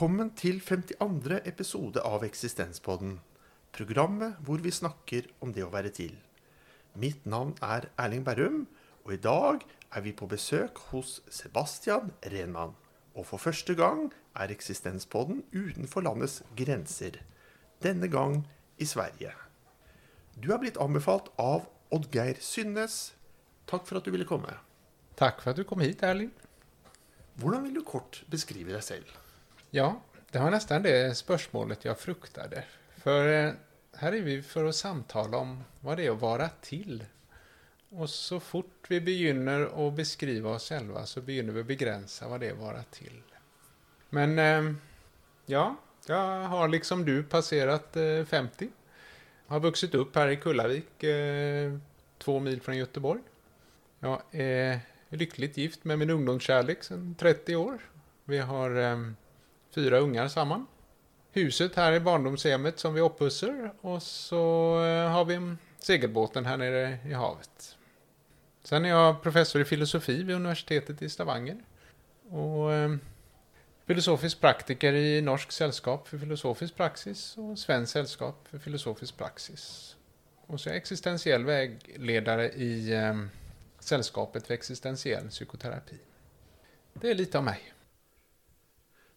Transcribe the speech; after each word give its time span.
Velkommen 0.00 0.30
til 0.32 0.62
52. 0.64 1.42
episode 1.44 2.00
av 2.08 2.22
Eksistenspodden. 2.24 3.18
Programmet 3.76 4.38
hvor 4.46 4.62
vi 4.64 4.70
snakker 4.72 5.26
om 5.44 5.52
det 5.52 5.60
å 5.60 5.68
være 5.74 5.90
til. 5.92 6.14
Mitt 6.96 7.28
navn 7.28 7.52
er 7.60 7.90
Erling 8.00 8.24
Berrum, 8.24 8.62
og 9.04 9.12
i 9.12 9.20
dag 9.20 9.60
er 9.92 10.06
vi 10.08 10.14
på 10.16 10.30
besøk 10.32 10.80
hos 10.94 11.18
Sebastian 11.28 12.14
Renman. 12.32 12.72
Og 13.12 13.28
for 13.28 13.44
første 13.44 13.76
gang 13.76 14.08
er 14.32 14.56
Eksistenspodden 14.56 15.44
utenfor 15.52 16.08
landets 16.08 16.40
grenser. 16.56 17.20
Denne 17.84 18.08
gang 18.08 18.46
i 18.80 18.88
Sverige. 18.88 19.36
Du 20.32 20.48
er 20.48 20.64
blitt 20.64 20.80
anbefalt 20.80 21.28
av 21.36 21.68
Oddgeir 21.92 22.40
Synnes. 22.40 23.10
Takk 23.68 23.84
for 23.84 24.00
at 24.00 24.08
du 24.08 24.16
ville 24.16 24.24
komme. 24.24 24.62
Tack 25.14 25.42
för 25.42 25.50
att 25.50 25.56
du 25.56 25.64
kom 25.64 25.80
hit, 25.80 26.02
Erling. 26.02 26.30
Hvordan 27.34 27.62
vil 27.62 27.74
du 27.74 27.84
kort 27.84 28.24
beskrive 28.30 28.72
deg 28.72 28.82
selv? 28.82 29.20
Ja, 29.72 30.00
det 30.30 30.38
var 30.38 30.50
nästan 30.50 30.82
det 30.82 31.16
spörsmålet 31.16 31.84
jag 31.84 31.98
fruktade. 31.98 32.64
För 32.96 33.46
eh, 33.46 33.52
här 33.96 34.12
är 34.12 34.22
vi 34.22 34.42
för 34.42 34.64
att 34.64 34.76
samtala 34.76 35.36
om 35.36 35.64
vad 35.80 35.96
det 35.96 36.06
är 36.06 36.10
att 36.10 36.20
vara 36.20 36.48
till. 36.48 37.04
Och 37.88 38.10
så 38.10 38.40
fort 38.40 38.86
vi 38.88 39.00
begynner 39.00 39.88
att 39.88 39.94
beskriva 39.94 40.50
oss 40.50 40.68
själva 40.68 41.06
så 41.06 41.20
begynner 41.20 41.52
vi 41.52 41.62
begränsa 41.62 42.28
vad 42.28 42.40
det 42.40 42.48
är 42.48 42.52
att 42.52 42.58
vara 42.58 42.82
till. 42.82 43.22
Men 44.10 44.38
eh, 44.38 44.74
ja, 45.46 45.76
jag 46.06 46.42
har 46.42 46.68
liksom 46.68 47.04
du 47.04 47.22
passerat 47.22 47.96
eh, 47.96 48.24
50. 48.24 48.68
Har 49.46 49.60
vuxit 49.60 49.94
upp 49.94 50.16
här 50.16 50.28
i 50.28 50.36
Kullavik, 50.36 51.02
eh, 51.02 51.78
två 52.18 52.40
mil 52.40 52.60
från 52.60 52.76
Göteborg. 52.76 53.20
Jag 54.00 54.22
är 54.30 54.80
lyckligt 55.08 55.56
gift 55.56 55.84
med 55.84 55.98
min 55.98 56.10
ungdomskärlek 56.10 56.82
sedan 56.82 57.14
30 57.18 57.56
år. 57.56 57.78
Vi 58.24 58.38
har 58.38 58.76
eh, 58.76 58.98
fyra 59.70 59.98
ungar 59.98 60.28
samman. 60.28 60.66
Huset 61.32 61.74
här 61.74 61.92
i 61.92 62.00
barndomshemmet 62.00 62.78
som 62.78 62.94
vi 62.94 63.00
upphussar 63.00 63.72
och 63.80 64.02
så 64.02 64.74
eh, 64.84 65.10
har 65.10 65.24
vi 65.24 65.56
segelbåten 65.78 66.46
här 66.46 66.56
nere 66.56 66.98
i 67.06 67.12
havet. 67.12 67.76
Sen 68.64 68.84
är 68.84 68.88
jag 68.88 69.22
professor 69.22 69.62
i 69.62 69.64
filosofi 69.64 70.22
vid 70.22 70.36
universitetet 70.36 71.02
i 71.02 71.08
Stavanger. 71.08 71.56
Och 72.30 72.72
eh, 72.72 72.96
filosofisk 73.86 74.40
praktiker 74.40 74.92
i 74.92 75.20
Norsk 75.20 75.52
sällskap 75.52 76.08
för 76.08 76.18
filosofisk 76.18 76.76
praxis 76.76 77.38
och 77.38 77.58
Svenskt 77.58 77.92
sällskap 77.92 78.48
för 78.50 78.58
filosofisk 78.58 79.16
praxis. 79.16 79.96
Och 80.46 80.60
så 80.60 80.68
är 80.68 80.72
jag 80.72 80.78
existentiell 80.78 81.44
vägledare 81.44 82.48
i 82.48 82.92
eh, 82.92 83.14
Sällskapet 83.80 84.46
för 84.46 84.54
existentiell 84.54 85.28
psykoterapi. 85.28 85.96
Det 86.92 87.10
är 87.10 87.14
lite 87.14 87.38
av 87.38 87.44
mig. 87.44 87.72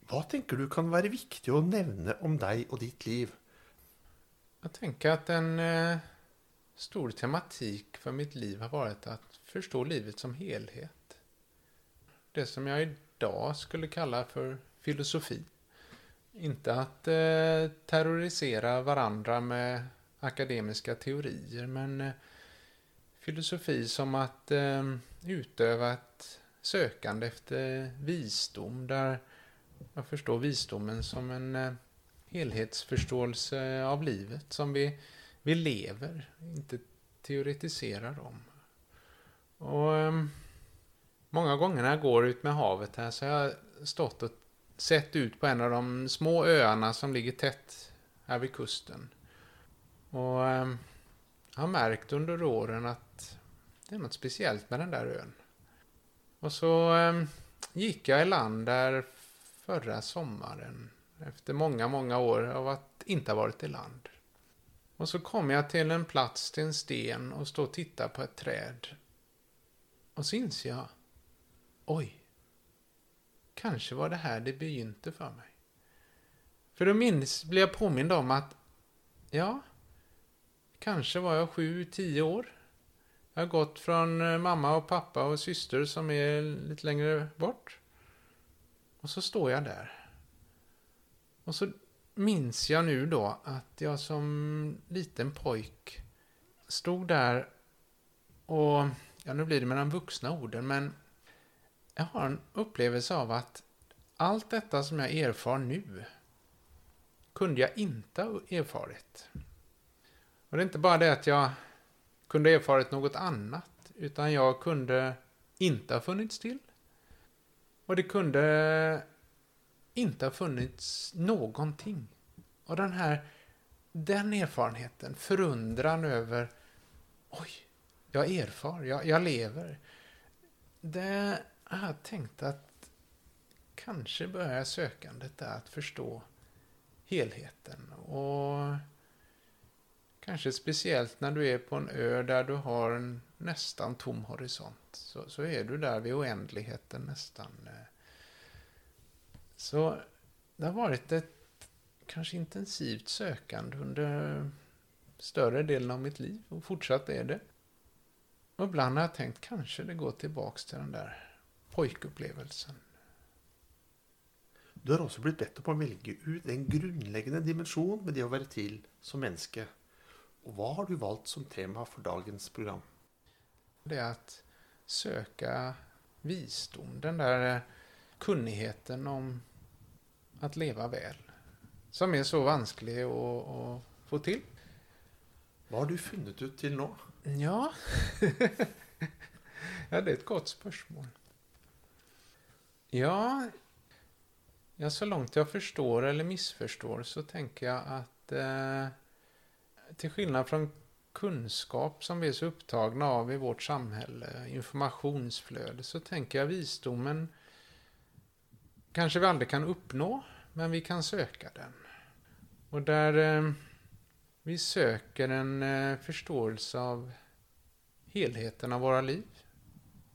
Vad 0.08 0.30
tänker 0.30 0.58
du 0.58 0.70
kan 0.70 0.90
vara 0.90 1.02
viktigt 1.02 1.54
att 1.54 1.64
nämna 1.64 2.14
om 2.14 2.38
dig 2.38 2.68
och 2.70 2.80
ditt 2.80 3.06
liv? 3.06 3.32
Jag 4.62 4.74
tänker 4.74 5.10
att 5.10 5.30
en 5.30 5.60
eh, 5.60 5.98
stor 6.76 7.12
tematik 7.12 7.98
för 7.98 8.12
mitt 8.12 8.36
liv 8.36 8.62
har 8.62 8.70
varit 8.70 9.08
att 9.08 9.40
förstå 9.44 9.84
livet 9.84 10.20
som 10.20 10.34
helhet. 10.34 11.18
Det 12.32 12.46
som 12.46 12.68
jag 12.68 12.82
idag 12.82 13.58
skulle 13.58 13.88
kalla 13.88 14.26
för 14.26 14.58
filosofi. 14.82 15.44
Inte 16.34 16.74
att 16.74 17.08
eh, 17.08 17.72
terrorisera 17.86 18.82
varandra 18.82 19.40
med 19.42 19.86
akademiska 20.20 20.96
teorier, 20.96 21.68
men 21.68 22.02
eh, 22.02 22.12
filosofi 23.20 23.88
som 23.88 24.16
att 24.16 24.52
eh, 24.52 24.96
utöva 25.26 25.94
ett 25.94 26.40
sökande 26.62 27.28
efter 27.28 27.92
visdom 28.00 28.88
där 28.88 29.20
jag 29.94 30.08
förstår 30.08 30.38
visdomen 30.40 31.04
som 31.04 31.32
en 31.32 31.56
eh, 31.56 31.74
helhetsförståelse 32.30 33.84
av 33.84 34.04
livet 34.04 34.54
som 34.54 34.74
vi, 34.74 35.00
vi 35.42 35.56
lever, 35.56 36.30
inte 36.42 36.80
teoretiserar 37.22 38.20
om. 38.20 38.44
Och 39.58 39.96
ehm, 39.96 40.30
Många 41.34 41.56
gånger 41.56 41.82
när 41.82 41.90
jag 41.90 42.02
går 42.02 42.26
ut 42.26 42.44
med 42.44 42.54
havet 42.54 42.96
här 42.96 43.12
så 43.12 43.26
har 43.26 43.32
jag 43.32 43.54
stått 43.88 44.24
och 44.24 44.32
sett 44.78 45.16
ut 45.16 45.40
på 45.40 45.48
en 45.48 45.62
av 45.62 45.72
de 45.72 46.10
små 46.10 46.46
öarna 46.46 46.94
som 46.94 47.14
ligger 47.14 47.32
tätt 47.32 47.92
här 48.26 48.40
vid 48.40 48.54
kusten. 48.54 49.10
Och 50.10 50.48
ehm, 50.48 50.78
jag 51.56 51.62
har 51.62 51.68
märkt 51.68 52.14
under 52.14 52.44
åren 52.44 52.86
att 52.86 53.38
det 53.90 53.96
är 53.96 54.00
något 54.00 54.14
speciellt 54.14 54.70
med 54.70 54.80
den 54.80 54.92
där 54.92 55.06
ön. 55.06 55.34
Och 56.40 56.54
så 56.54 56.94
ehm, 56.94 57.28
gick 57.74 58.08
jag 58.08 58.22
i 58.22 58.26
land 58.26 58.66
där 58.66 59.06
förra 59.66 60.02
sommaren 60.02 60.90
efter 61.28 61.54
många, 61.54 61.88
många 61.88 62.18
år 62.18 62.44
av 62.44 62.68
att 62.68 63.04
inte 63.06 63.32
ha 63.32 63.36
varit 63.36 63.64
i 63.64 63.68
land. 63.68 64.10
Och 64.98 65.10
så 65.10 65.20
kom 65.20 65.50
jag 65.50 65.70
till 65.70 65.92
en 65.92 66.06
plats, 66.06 66.52
till 66.52 66.64
en 66.64 66.74
sten 66.74 67.34
och 67.34 67.48
stod 67.48 67.66
och 67.66 67.74
tittar 67.74 68.08
på 68.08 68.22
ett 68.22 68.36
träd. 68.36 68.88
Och 70.14 70.26
så 70.26 70.36
inser 70.36 70.70
jag, 70.70 70.88
oj, 71.86 72.24
kanske 73.54 73.96
var 73.96 74.10
det 74.10 74.16
här 74.16 74.40
det 74.40 74.54
begynte 74.54 75.12
för 75.12 75.32
mig. 75.32 75.50
För 76.74 76.86
då 76.86 76.94
minns, 76.94 77.46
blir 77.46 77.62
jag 77.62 77.74
påmind 77.74 78.12
om 78.12 78.32
att, 78.32 78.56
ja, 79.30 79.62
kanske 80.80 81.20
var 81.20 81.36
jag 81.36 81.50
sju, 81.50 81.86
tio 81.86 82.22
år. 82.22 82.52
Jag 83.34 83.42
har 83.42 83.48
gått 83.48 83.80
från 83.80 84.42
mamma 84.42 84.76
och 84.76 84.88
pappa 84.88 85.24
och 85.24 85.40
syster 85.40 85.86
som 85.86 86.12
är 86.12 86.42
lite 86.42 86.86
längre 86.86 87.28
bort. 87.38 87.80
Och 89.04 89.10
så 89.10 89.22
står 89.22 89.52
jag 89.52 89.64
där. 89.64 90.10
Och 91.44 91.56
så 91.56 91.72
minns 92.14 92.70
jag 92.70 92.86
nu 92.86 93.06
då 93.06 93.40
att 93.44 93.82
jag 93.82 94.00
som 94.00 94.78
liten 94.88 95.32
pojk 95.32 96.02
stod 96.68 97.08
där 97.08 97.50
och, 98.46 98.86
ja 99.24 99.34
nu 99.34 99.46
blir 99.46 99.60
det 99.60 99.66
med 99.66 99.78
de 99.78 99.90
vuxna 99.90 100.32
orden, 100.32 100.68
men 100.68 100.94
jag 101.96 102.04
har 102.04 102.26
en 102.26 102.40
upplevelse 102.54 103.16
av 103.16 103.32
att 103.32 103.64
allt 104.18 104.50
detta 104.50 104.84
som 104.84 105.00
jag 105.00 105.12
erfar 105.14 105.58
nu 105.58 106.06
kunde 107.34 107.62
jag 107.62 107.78
inte 107.78 108.24
ha 108.24 108.42
erfarit. 108.50 109.30
Och 110.50 110.58
det 110.58 110.64
är 110.64 110.66
inte 110.66 110.80
bara 110.80 110.98
det 110.98 111.12
att 111.12 111.28
jag 111.28 111.50
kunde 112.28 112.50
ha 112.50 112.56
erfarit 112.56 112.92
något 112.92 113.16
annat, 113.16 113.92
utan 113.96 114.34
jag 114.34 114.60
kunde 114.60 115.14
inte 115.58 115.94
ha 115.94 116.02
funnits 116.02 116.40
till. 116.40 116.60
Och 117.86 117.96
det 117.96 118.04
kunde 118.04 119.04
inte 119.94 120.26
ha 120.26 120.32
funnits 120.32 121.14
någonting. 121.16 122.08
Och 122.66 122.76
den 122.76 122.92
här, 122.92 123.26
den 123.92 124.34
erfarenheten, 124.34 125.16
förundran 125.16 126.06
över, 126.06 126.52
oj, 127.30 127.50
jag 128.12 128.32
erfar, 128.32 128.84
jag, 128.84 129.06
jag 129.06 129.22
lever. 129.22 129.80
Det 130.82 131.40
har 131.64 131.88
jag 131.88 132.04
tänkt 132.04 132.44
att 132.44 132.90
kanske 133.76 134.28
börjar 134.28 134.64
sökandet 134.64 135.38
där 135.38 135.58
att 135.58 135.70
förstå 135.70 136.22
helheten. 137.06 137.94
Och 137.94 138.76
kanske 140.20 140.52
speciellt 140.52 141.22
när 141.22 141.32
du 141.32 141.48
är 141.48 141.58
på 141.58 141.76
en 141.76 141.90
ö 141.90 142.24
där 142.24 142.44
du 142.44 142.54
har 142.54 142.92
en 142.92 143.22
nästan 143.38 143.96
tom 143.96 144.26
horisont. 144.26 144.76
Så, 144.96 145.30
så 145.30 145.42
är 145.44 145.64
du 145.64 145.78
där 145.78 146.00
vid 146.00 146.14
oändligheten 146.14 147.02
nästan. 147.02 147.70
Så 149.56 150.02
det 150.56 150.66
har 150.66 150.74
varit 150.74 151.12
ett 151.12 151.70
kanske 152.06 152.38
intensivt 152.38 153.08
sökande 153.08 153.78
under 153.78 154.50
större 155.20 155.64
delen 155.64 155.92
av 155.92 156.02
mitt 156.02 156.20
liv 156.20 156.44
och 156.50 156.64
fortsatt 156.64 157.10
är 157.10 157.24
det. 157.24 157.40
Och 158.56 158.66
ibland 158.66 158.98
har 158.98 159.04
jag 159.04 159.16
tänkt 159.16 159.42
kanske 159.42 159.84
det 159.84 159.94
går 159.94 160.12
tillbaks 160.12 160.66
till 160.66 160.78
den 160.78 160.92
där 160.92 161.40
pojkupplevelsen. 161.72 162.76
Du 164.74 164.92
har 164.92 165.00
også 165.00 165.22
blitt 165.24 165.40
bedt 165.40 165.60
om 165.62 165.70
å 165.72 165.80
velge 165.80 166.12
ut 166.28 166.50
en 166.52 166.66
grunnleggende 166.68 167.40
dimensjon 167.40 168.02
med 168.04 168.18
det 168.18 168.26
å 168.26 168.32
være 168.32 168.50
til 168.52 168.82
som 169.02 169.24
menneske. 169.24 169.64
Og 170.44 170.58
hva 170.58 170.74
har 170.76 170.90
du 170.90 170.98
valgt 171.00 171.32
som 171.32 171.46
tema 171.48 171.86
for 171.88 172.04
dagens 172.04 172.50
program? 172.50 172.82
Det 173.84 173.98
är 173.98 174.12
att 174.12 174.44
söka 174.94 175.74
visdom, 176.22 177.02
den 177.02 177.18
där 177.18 177.62
kunnigheten 178.18 179.08
om 179.08 179.42
att 180.40 180.56
leva 180.56 180.88
väl. 180.88 181.16
Som 181.92 182.16
är 182.16 182.24
så 182.24 182.44
vansklig 182.44 183.02
att, 183.02 183.48
att 183.48 183.82
få 184.06 184.20
till. 184.20 184.42
Hva 185.68 185.80
har 185.80 185.86
du 185.86 185.98
funnet 185.98 186.42
ut 186.42 186.58
til 186.58 186.76
nå? 186.78 186.92
Ja. 187.24 187.74
ja, 189.90 190.02
det 190.02 190.12
är 190.12 190.14
ett 190.14 190.26
gott 190.26 190.48
spörsmål. 190.48 191.08
Ja, 192.90 193.50
ja, 194.76 194.90
så 194.90 195.06
långt 195.06 195.36
jag 195.36 195.50
förstår 195.50 196.04
eller 196.04 196.24
missförstår 196.24 197.04
så 197.04 197.24
tänker 197.24 197.66
jag 197.66 197.84
att 197.88 198.32
eh, 198.32 198.88
till 199.96 200.10
skillnad 200.10 200.48
från 200.48 200.72
kunskap 201.14 202.04
som 202.04 202.20
vi 202.20 202.28
är 202.28 202.32
så 202.32 202.46
upptagna 202.46 203.06
av 203.06 203.32
i 203.32 203.38
vårt 203.38 203.64
samhälle, 203.64 204.50
informationsflöde, 204.50 205.84
så 205.84 206.00
tänker 206.00 206.40
jag 206.40 206.46
visdomen 206.46 207.28
kanske 208.92 209.20
vi 209.20 209.26
aldrig 209.26 209.50
kan 209.50 209.64
uppnå. 209.64 210.24
men 210.54 210.72
vi 210.72 210.82
kan 210.82 211.04
söka 211.04 211.50
den. 211.56 211.74
Och 212.70 212.82
där 212.82 213.38
eh, 213.38 213.52
vi 214.44 214.58
söker 214.58 215.30
en 215.30 215.64
eh, 215.64 215.98
förståelse 215.98 216.80
av 216.80 217.12
helheten 218.06 218.74
av 218.74 218.82
våra 218.82 219.02
liv. 219.02 219.24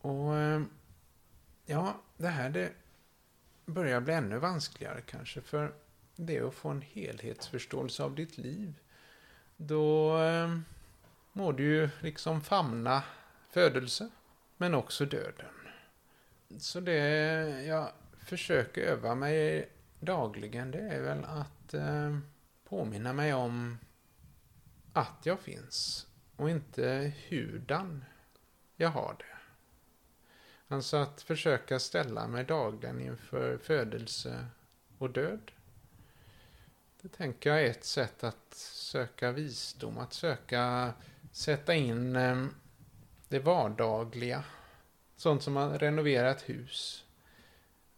Och 0.00 0.36
eh, 0.36 0.62
ja, 1.66 2.00
det 2.16 2.28
här 2.28 2.50
det 2.50 2.72
börjar 3.66 4.00
bli 4.00 4.14
ännu 4.14 4.38
vanskligare 4.38 5.00
kanske. 5.00 5.40
För 5.40 5.74
det 6.16 6.36
är 6.36 6.48
att 6.48 6.54
få 6.54 6.68
en 6.68 6.82
helhetsförståelse 6.82 8.02
av 8.02 8.14
ditt 8.14 8.38
liv. 8.38 8.74
Då 9.56 10.18
eh, 10.18 10.58
må 11.38 11.52
du 11.52 11.62
ju 11.62 11.90
liksom 12.00 12.40
famna 12.40 13.02
födelse, 13.50 14.10
men 14.56 14.74
också 14.74 15.04
döden. 15.04 15.54
Så 16.58 16.80
det 16.80 16.94
jag 17.64 17.92
försöker 18.18 18.82
öva 18.82 19.14
mig 19.14 19.68
dagligen, 20.00 20.70
det 20.70 20.78
är 20.78 21.02
väl 21.02 21.24
att 21.24 21.74
eh, 21.74 22.18
påminna 22.64 23.12
mig 23.12 23.34
om 23.34 23.78
att 24.92 25.18
jag 25.22 25.40
finns 25.40 26.06
och 26.36 26.50
inte 26.50 27.12
hurdan 27.28 28.04
jag 28.76 28.88
har 28.88 29.16
det. 29.18 29.38
Alltså 30.74 30.96
att 30.96 31.22
försöka 31.22 31.78
ställa 31.78 32.28
mig 32.28 32.44
dagligen 32.44 33.00
inför 33.00 33.58
födelse 33.58 34.46
och 34.98 35.10
död. 35.10 35.50
Det 37.02 37.08
tänker 37.08 37.50
jag 37.50 37.62
är 37.62 37.70
ett 37.70 37.84
sätt 37.84 38.24
att 38.24 38.54
söka 38.54 39.32
visdom, 39.32 39.98
att 39.98 40.12
söka 40.12 40.92
sätta 41.32 41.74
in 41.74 42.16
eh, 42.16 42.46
det 43.28 43.38
vardagliga. 43.38 44.44
Sånt 45.16 45.42
som 45.42 45.56
att 45.56 45.82
renovera 45.82 46.30
ett 46.30 46.48
hus. 46.48 47.04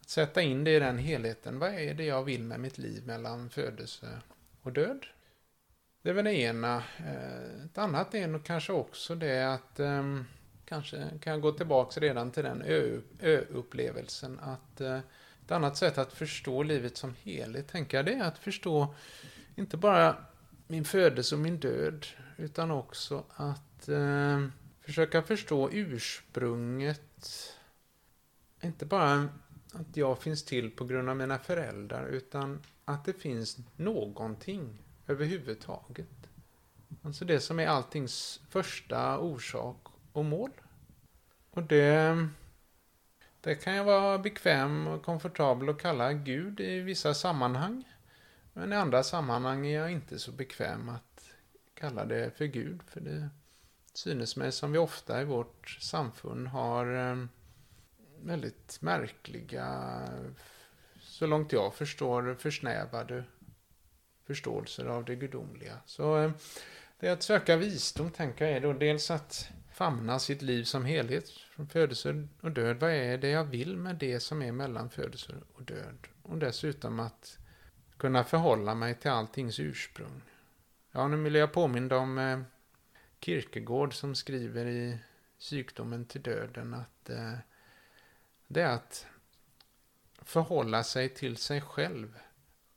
Att 0.01 0.09
sätta 0.09 0.41
in 0.41 0.63
det 0.63 0.75
i 0.75 0.79
den 0.79 0.97
helheten. 0.97 1.59
Vad 1.59 1.73
är 1.73 1.93
det 1.93 2.05
jag 2.05 2.23
vill 2.23 2.43
med 2.43 2.59
mitt 2.59 2.77
liv 2.77 3.07
mellan 3.07 3.49
födelse 3.49 4.21
och 4.61 4.73
död? 4.73 5.05
Det 6.01 6.09
är 6.09 6.13
väl 6.13 6.25
det 6.25 6.33
ena. 6.33 6.83
Eh, 6.97 7.65
ett 7.65 7.77
annat 7.77 8.15
är 8.15 8.27
nog 8.27 8.43
kanske 8.43 8.73
också 8.73 9.15
det 9.15 9.53
att 9.53 9.79
ehm, 9.79 10.25
kanske 10.65 10.97
kan 11.21 11.33
jag 11.33 11.41
gå 11.41 11.51
tillbaks 11.51 11.97
redan 11.97 12.31
till 12.31 12.43
den 12.43 12.61
ö-upplevelsen 13.19 14.39
att 14.39 14.81
eh, 14.81 14.99
ett 15.45 15.51
annat 15.51 15.77
sätt 15.77 15.97
att 15.97 16.13
förstå 16.13 16.63
livet 16.63 16.97
som 16.97 17.15
helhet, 17.23 17.67
tänker 17.67 17.97
jag, 17.97 18.05
det 18.05 18.13
är 18.13 18.23
att 18.23 18.37
förstå 18.37 18.95
inte 19.55 19.77
bara 19.77 20.15
min 20.67 20.85
födelse 20.85 21.35
och 21.35 21.41
min 21.41 21.59
död, 21.59 22.05
utan 22.41 22.71
också 22.71 23.23
att 23.35 23.89
eh, 23.89 24.45
försöka 24.81 25.21
förstå 25.21 25.69
ursprunget. 25.71 27.57
Inte 28.61 28.85
bara 28.85 29.29
att 29.73 29.97
jag 29.97 30.19
finns 30.19 30.43
till 30.43 30.71
på 30.71 30.85
grund 30.85 31.09
av 31.09 31.15
mina 31.15 31.39
föräldrar, 31.39 32.07
utan 32.07 32.61
att 32.85 33.05
det 33.05 33.13
finns 33.13 33.57
någonting 33.75 34.77
överhuvudtaget. 35.07 36.29
Alltså 37.01 37.25
det 37.25 37.39
som 37.39 37.59
är 37.59 37.67
alltings 37.67 38.41
första 38.49 39.17
orsak 39.17 39.87
och 40.11 40.25
mål. 40.25 40.51
Och 41.51 41.63
det, 41.63 42.27
det 43.41 43.55
kan 43.55 43.73
jag 43.73 43.83
vara 43.83 44.17
bekväm 44.17 44.87
och 44.87 45.03
komfortabel 45.03 45.69
att 45.69 45.81
kalla 45.81 46.13
Gud 46.13 46.59
i 46.59 46.79
vissa 46.79 47.13
sammanhang. 47.13 47.83
Men 48.53 48.73
i 48.73 48.75
andra 48.75 49.03
sammanhang 49.03 49.67
är 49.67 49.79
jag 49.79 49.91
inte 49.91 50.19
så 50.19 50.31
bekväm 50.31 50.89
att 50.89 51.10
kalla 51.73 52.05
det 52.05 52.37
för 52.37 52.45
Gud. 52.45 52.79
För 52.87 53.01
det 53.01 53.29
synes 53.93 54.35
mig 54.35 54.51
som 54.51 54.71
vi 54.71 54.77
ofta 54.77 55.21
i 55.21 55.25
vårt 55.25 55.69
samfund 55.69 56.47
har 56.47 57.11
eh, 57.11 57.25
väldigt 58.23 58.81
märkliga, 58.81 60.01
så 60.99 61.25
långt 61.25 61.51
jag 61.51 61.73
förstår, 61.73 62.35
försnävade 62.35 63.23
förståelser 64.27 64.85
av 64.85 65.05
det 65.05 65.15
gudomliga. 65.15 65.77
Så 65.85 66.17
eh, 66.17 66.31
det 66.99 67.07
är 67.07 67.13
att 67.13 67.23
söka 67.23 67.57
visdom, 67.57 68.11
tänker 68.11 68.45
jag, 68.45 68.53
är 68.53 68.61
då 68.61 68.73
dels 68.73 69.11
att 69.11 69.49
famna 69.73 70.19
sitt 70.19 70.41
liv 70.41 70.63
som 70.63 70.85
helhet, 70.85 71.29
från 71.29 71.67
födelse 71.67 72.27
och 72.41 72.51
död. 72.51 72.79
Vad 72.79 72.91
är 72.91 73.17
det 73.17 73.29
jag 73.29 73.43
vill 73.43 73.77
med 73.77 73.95
det 73.95 74.19
som 74.19 74.41
är 74.41 74.51
mellan 74.51 74.89
födelse 74.89 75.33
och 75.53 75.63
död? 75.63 76.07
Och 76.23 76.37
dessutom 76.37 76.99
att 76.99 77.37
kunna 77.97 78.23
förhålla 78.23 78.75
mig 78.75 78.95
till 78.95 79.11
alltings 79.11 79.59
ursprung. 79.59 80.21
Ja, 80.91 81.07
nu 81.07 81.17
vill 81.17 81.35
jag 81.35 81.53
påminna 81.53 81.97
om 81.97 82.17
eh, 82.17 82.41
Kierkegaard 83.19 83.93
som 83.93 84.15
skriver 84.15 84.65
i 84.65 84.99
Sjukdomen 85.39 86.05
till 86.05 86.21
döden 86.21 86.73
att 86.73 87.09
eh, 87.09 87.33
det 88.47 88.61
är 88.61 88.73
att 88.73 89.05
förhålla 90.21 90.83
sig 90.83 91.09
till 91.09 91.37
sig 91.37 91.61
själv 91.61 92.19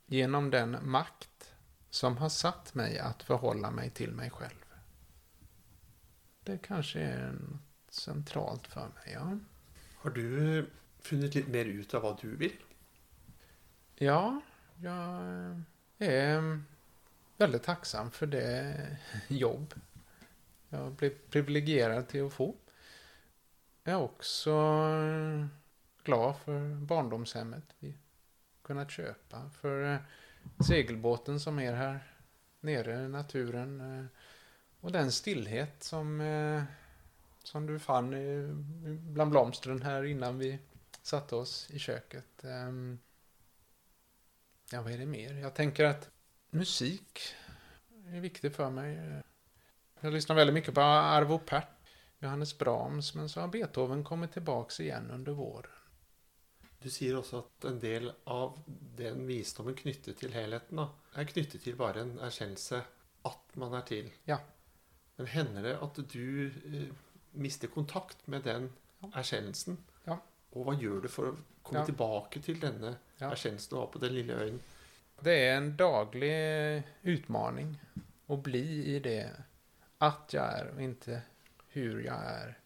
genom 0.06 0.50
den 0.50 0.90
makt 0.90 1.54
som 1.90 2.16
har 2.16 2.28
satt 2.28 2.74
mig 2.74 2.98
att 2.98 3.22
förhålla 3.22 3.70
mig 3.70 3.90
till 3.90 4.12
mig 4.12 4.30
själv. 4.30 4.64
Det 6.42 6.58
kanske 6.58 7.00
är 7.00 7.32
något 7.32 7.60
centralt 7.88 8.66
för 8.66 8.88
mig, 8.88 9.12
ja. 9.12 9.38
Har 9.96 10.10
du 10.10 10.58
eh, 10.58 10.64
funnit 10.98 11.34
lite 11.34 11.50
mer 11.50 11.64
ut 11.64 11.94
av 11.94 12.02
vad 12.02 12.20
du 12.20 12.36
vill? 12.36 12.56
Ja, 13.94 14.40
jag 14.76 15.20
är 15.98 16.62
väldigt 17.44 17.62
tacksam 17.62 18.10
för 18.10 18.26
det 18.26 18.76
jobb 19.28 19.74
jag 20.68 20.92
blev 20.92 21.10
privilegierad 21.30 22.08
till 22.08 22.26
att 22.26 22.32
få. 22.32 22.54
Jag 23.82 23.94
är 23.94 24.02
också 24.02 24.50
glad 26.04 26.36
för 26.36 26.74
barndomshemmet 26.74 27.64
vi 27.78 27.94
kunnat 28.62 28.90
köpa. 28.90 29.50
För 29.50 29.92
eh, 29.92 29.98
segelbåten 30.68 31.40
som 31.40 31.58
är 31.58 31.72
här 31.72 32.12
nere 32.60 33.04
i 33.04 33.08
naturen. 33.08 33.80
Eh, 33.80 34.06
och 34.80 34.92
den 34.92 35.12
stillhet 35.12 35.82
som, 35.82 36.20
eh, 36.20 36.62
som 37.42 37.66
du 37.66 37.78
fann 37.78 38.10
bland 39.12 39.30
blomstren 39.30 39.82
här 39.82 40.04
innan 40.04 40.38
vi 40.38 40.58
satte 41.02 41.36
oss 41.36 41.70
i 41.70 41.78
köket. 41.78 42.44
Ehm, 42.44 42.98
ja, 44.70 44.82
vad 44.82 44.92
är 44.92 44.98
det 44.98 45.06
mer? 45.06 45.34
Jag 45.34 45.54
tänker 45.54 45.84
att 45.84 46.10
musik 46.54 47.20
är 48.06 48.20
viktigt 48.20 48.56
för 48.56 48.70
mig. 48.70 49.22
Jag 50.00 50.12
lyssnar 50.12 50.36
väldigt 50.36 50.54
mycket 50.54 50.74
på 50.74 50.80
Arvo 50.80 51.38
Pärt, 51.38 51.68
Johannes 52.18 52.58
Brahms, 52.58 53.14
men 53.14 53.28
så 53.28 53.40
har 53.40 53.48
Beethoven 53.48 54.04
kommit 54.04 54.32
tillbaks 54.32 54.80
igen 54.80 55.10
under 55.10 55.32
våren. 55.32 55.70
Du 56.78 56.90
säger 56.90 57.16
också 57.16 57.38
att 57.38 57.64
en 57.64 57.80
del 57.80 58.12
av 58.24 58.62
den 58.96 59.26
visdomen 59.26 59.74
knyttet 59.74 60.18
till 60.18 60.32
helheten 60.32 60.76
da, 60.76 60.90
er 61.16 61.24
knyttet 61.24 61.62
til 61.64 61.76
bare 61.76 62.02
en 62.04 62.18
erkjennelse 62.18 62.82
att 63.22 63.56
man 63.56 63.72
är 63.74 63.80
till. 63.80 64.10
Ja. 64.24 64.38
Men 65.16 65.26
händer 65.26 65.62
det 65.62 65.78
att 65.78 65.98
du 66.12 66.46
eh, 66.46 66.94
mister 67.30 67.68
kontakt 67.68 68.26
med 68.26 68.42
den 68.42 68.72
erkjennelsen? 69.14 69.78
Ja. 70.04 70.18
Och 70.50 70.64
vad 70.64 70.82
gör 70.82 71.00
du 71.00 71.08
för 71.08 71.28
att 71.28 71.38
komma 71.62 71.78
ja. 71.78 71.84
tillbaka 71.84 72.40
till 72.40 72.60
denna 72.60 72.94
ja. 73.18 73.32
erkjennelsen 73.32 73.70
du 73.70 73.80
har 73.80 73.86
på 73.86 73.98
den 73.98 74.14
lilla 74.14 74.34
ön? 74.34 74.60
Det 75.20 75.48
är 75.48 75.56
en 75.56 75.76
daglig 75.76 76.82
utmaning 77.02 77.80
att 78.26 78.42
bli 78.42 78.94
i 78.96 79.00
det 79.00 79.30
att 79.98 80.32
jag 80.32 80.58
är 80.58 80.70
och 80.74 80.82
inte 80.82 81.22
hur 81.68 82.04
jag 82.04 82.24
är. 82.24 82.58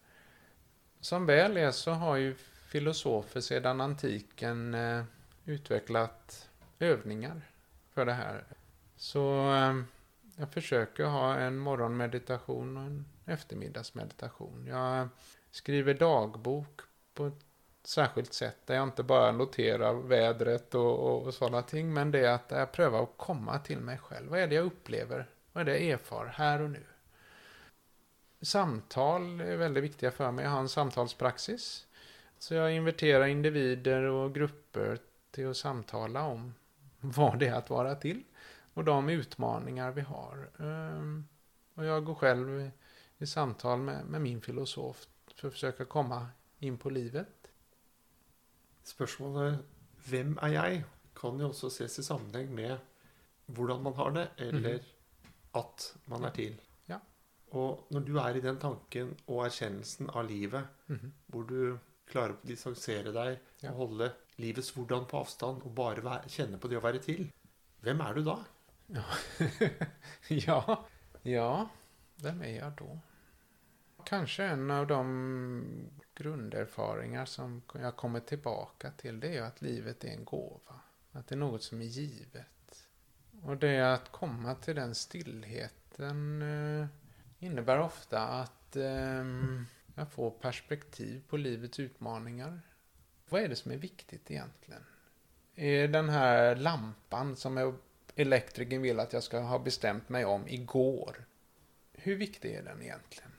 Som 1.00 1.26
väl 1.26 1.56
är 1.56 1.70
så 1.70 1.90
har 1.90 2.16
ju 2.16 2.34
filosofer 2.68 3.40
sedan 3.40 3.80
antiken 3.80 4.74
eh, 4.74 5.04
utvecklat 5.44 6.48
övningar 6.78 7.40
för 7.90 8.06
det 8.06 8.12
här. 8.12 8.44
Så 8.96 9.54
eh, 9.54 9.82
jag 10.36 10.52
försöker 10.52 11.04
ha 11.04 11.34
en 11.34 11.58
morgonmeditation 11.58 12.76
och 12.76 12.82
en 12.82 13.04
eftermiddagsmeditation. 13.26 14.66
Jag 14.66 15.08
skriver 15.50 15.94
dagbok 15.94 16.80
på 17.14 17.26
ett 17.26 17.47
särskilt 17.88 18.34
sätt 18.34 18.56
där 18.66 18.74
jag 18.74 18.84
inte 18.84 19.02
bara 19.02 19.32
noterar 19.32 19.94
vädret 19.94 20.74
och, 20.74 20.98
och, 20.98 21.22
och 21.22 21.34
sådana 21.34 21.62
ting. 21.62 21.94
Men 21.94 22.10
det 22.10 22.18
är 22.18 22.32
att 22.32 22.50
jag 22.50 22.72
prövar 22.72 23.02
att 23.02 23.12
komma 23.16 23.58
till 23.58 23.78
mig 23.78 23.98
själv. 23.98 24.30
Vad 24.30 24.40
är 24.40 24.46
det 24.46 24.54
jag 24.54 24.64
upplever? 24.64 25.26
Vad 25.52 25.60
är 25.60 25.64
det 25.64 25.78
jag 25.78 25.90
erfar 25.90 26.26
här 26.26 26.62
och 26.62 26.70
nu? 26.70 26.82
Samtal 28.40 29.40
är 29.40 29.56
väldigt 29.56 29.84
viktiga 29.84 30.10
för 30.10 30.30
mig. 30.30 30.44
Jag 30.44 30.50
har 30.50 30.60
en 30.60 30.68
samtalspraxis. 30.68 31.86
Så 32.38 32.54
jag 32.54 32.72
inviterar 32.72 33.26
individer 33.26 34.02
och 34.02 34.34
grupper 34.34 34.98
till 35.30 35.50
att 35.50 35.56
samtala 35.56 36.22
om 36.22 36.54
vad 37.00 37.38
det 37.38 37.46
är 37.46 37.54
att 37.54 37.70
vara 37.70 37.94
till 37.94 38.24
och 38.74 38.84
de 38.84 39.08
utmaningar 39.08 39.90
vi 39.90 40.00
har. 40.00 40.50
Ehm, 40.58 41.28
och 41.74 41.84
jag 41.84 42.04
går 42.04 42.14
själv 42.14 42.70
i 43.18 43.26
samtal 43.26 43.78
med, 43.78 44.04
med 44.04 44.20
min 44.20 44.40
filosof 44.40 45.06
för 45.34 45.48
att 45.48 45.54
försöka 45.54 45.84
komma 45.84 46.26
in 46.58 46.78
på 46.78 46.90
livet. 46.90 47.37
Spørsmålet 48.88 49.64
'Hvem 50.08 50.38
er 50.42 50.54
jeg?' 50.54 50.84
kan 51.18 51.40
jo 51.40 51.48
også 51.48 51.70
ses 51.70 51.98
i 51.98 52.02
sammenheng 52.06 52.54
med 52.54 52.78
hvordan 53.46 53.82
man 53.82 53.94
har 53.94 54.10
det, 54.14 54.28
eller 54.38 54.78
mm. 54.78 55.32
at 55.60 55.86
man 56.06 56.24
er 56.24 56.30
til. 56.36 56.60
Ja. 56.88 56.98
Og 57.50 57.86
når 57.90 58.00
du 58.06 58.16
er 58.16 58.36
i 58.36 58.44
den 58.44 58.60
tanken 58.60 59.16
og 59.26 59.44
erkjennelsen 59.46 60.10
av 60.14 60.28
livet, 60.28 60.68
mm. 60.86 61.12
hvor 61.26 61.48
du 61.48 61.78
klarer 62.08 62.36
å 62.36 62.46
distansere 62.46 63.12
deg 63.12 63.38
Ja. 63.62 63.72
og 63.72 63.76
holde 63.76 64.12
livets 64.38 64.70
hvordan 64.70 65.08
på 65.10 65.18
avstand 65.18 65.64
og 65.66 65.74
bare 65.74 66.04
være, 66.04 66.30
kjenne 66.30 66.60
på 66.62 66.68
det 66.70 66.78
å 66.78 66.84
være 66.84 67.02
til, 67.02 67.26
hvem 67.82 68.00
er 68.00 68.14
du 68.14 68.22
da? 68.24 68.36
ja, 68.88 70.78
ja, 71.22 71.68
vem 72.22 72.42
är 72.42 72.56
jag 72.56 72.72
då? 72.78 72.98
Kanske 74.04 74.44
en 74.44 74.70
av 74.70 74.86
de 74.86 75.90
grunderfaringar 76.18 77.24
som 77.24 77.62
jag 77.74 77.96
kommer 77.96 78.20
tillbaka 78.20 78.90
till, 78.90 79.20
det 79.20 79.36
är 79.36 79.42
att 79.42 79.62
livet 79.62 80.04
är 80.04 80.08
en 80.08 80.24
gåva. 80.24 80.80
Att 81.12 81.26
det 81.26 81.34
är 81.34 81.36
något 81.36 81.62
som 81.62 81.80
är 81.80 81.84
givet. 81.84 82.88
Och 83.42 83.56
det 83.56 83.68
är 83.68 83.94
att 83.94 84.12
komma 84.12 84.54
till 84.54 84.74
den 84.74 84.94
stillheten 84.94 86.42
eh, 86.42 86.86
innebär 87.38 87.78
ofta 87.80 88.20
att 88.20 88.76
eh, 88.76 89.24
jag 89.94 90.12
får 90.12 90.30
perspektiv 90.30 91.22
på 91.28 91.36
livets 91.36 91.80
utmaningar. 91.80 92.60
Vad 93.28 93.42
är 93.42 93.48
det 93.48 93.56
som 93.56 93.72
är 93.72 93.76
viktigt 93.76 94.30
egentligen? 94.30 94.84
Är 95.54 95.88
den 95.88 96.08
här 96.08 96.56
lampan 96.56 97.36
som 97.36 97.58
e-, 97.58 97.74
elektrikern 98.14 98.82
vill 98.82 99.00
att 99.00 99.12
jag 99.12 99.22
ska 99.22 99.38
ha 99.40 99.58
bestämt 99.58 100.08
mig 100.08 100.24
om 100.24 100.48
igår. 100.48 101.24
Hur 101.92 102.16
viktig 102.16 102.52
är 102.52 102.62
den 102.62 102.82
egentligen? 102.82 103.30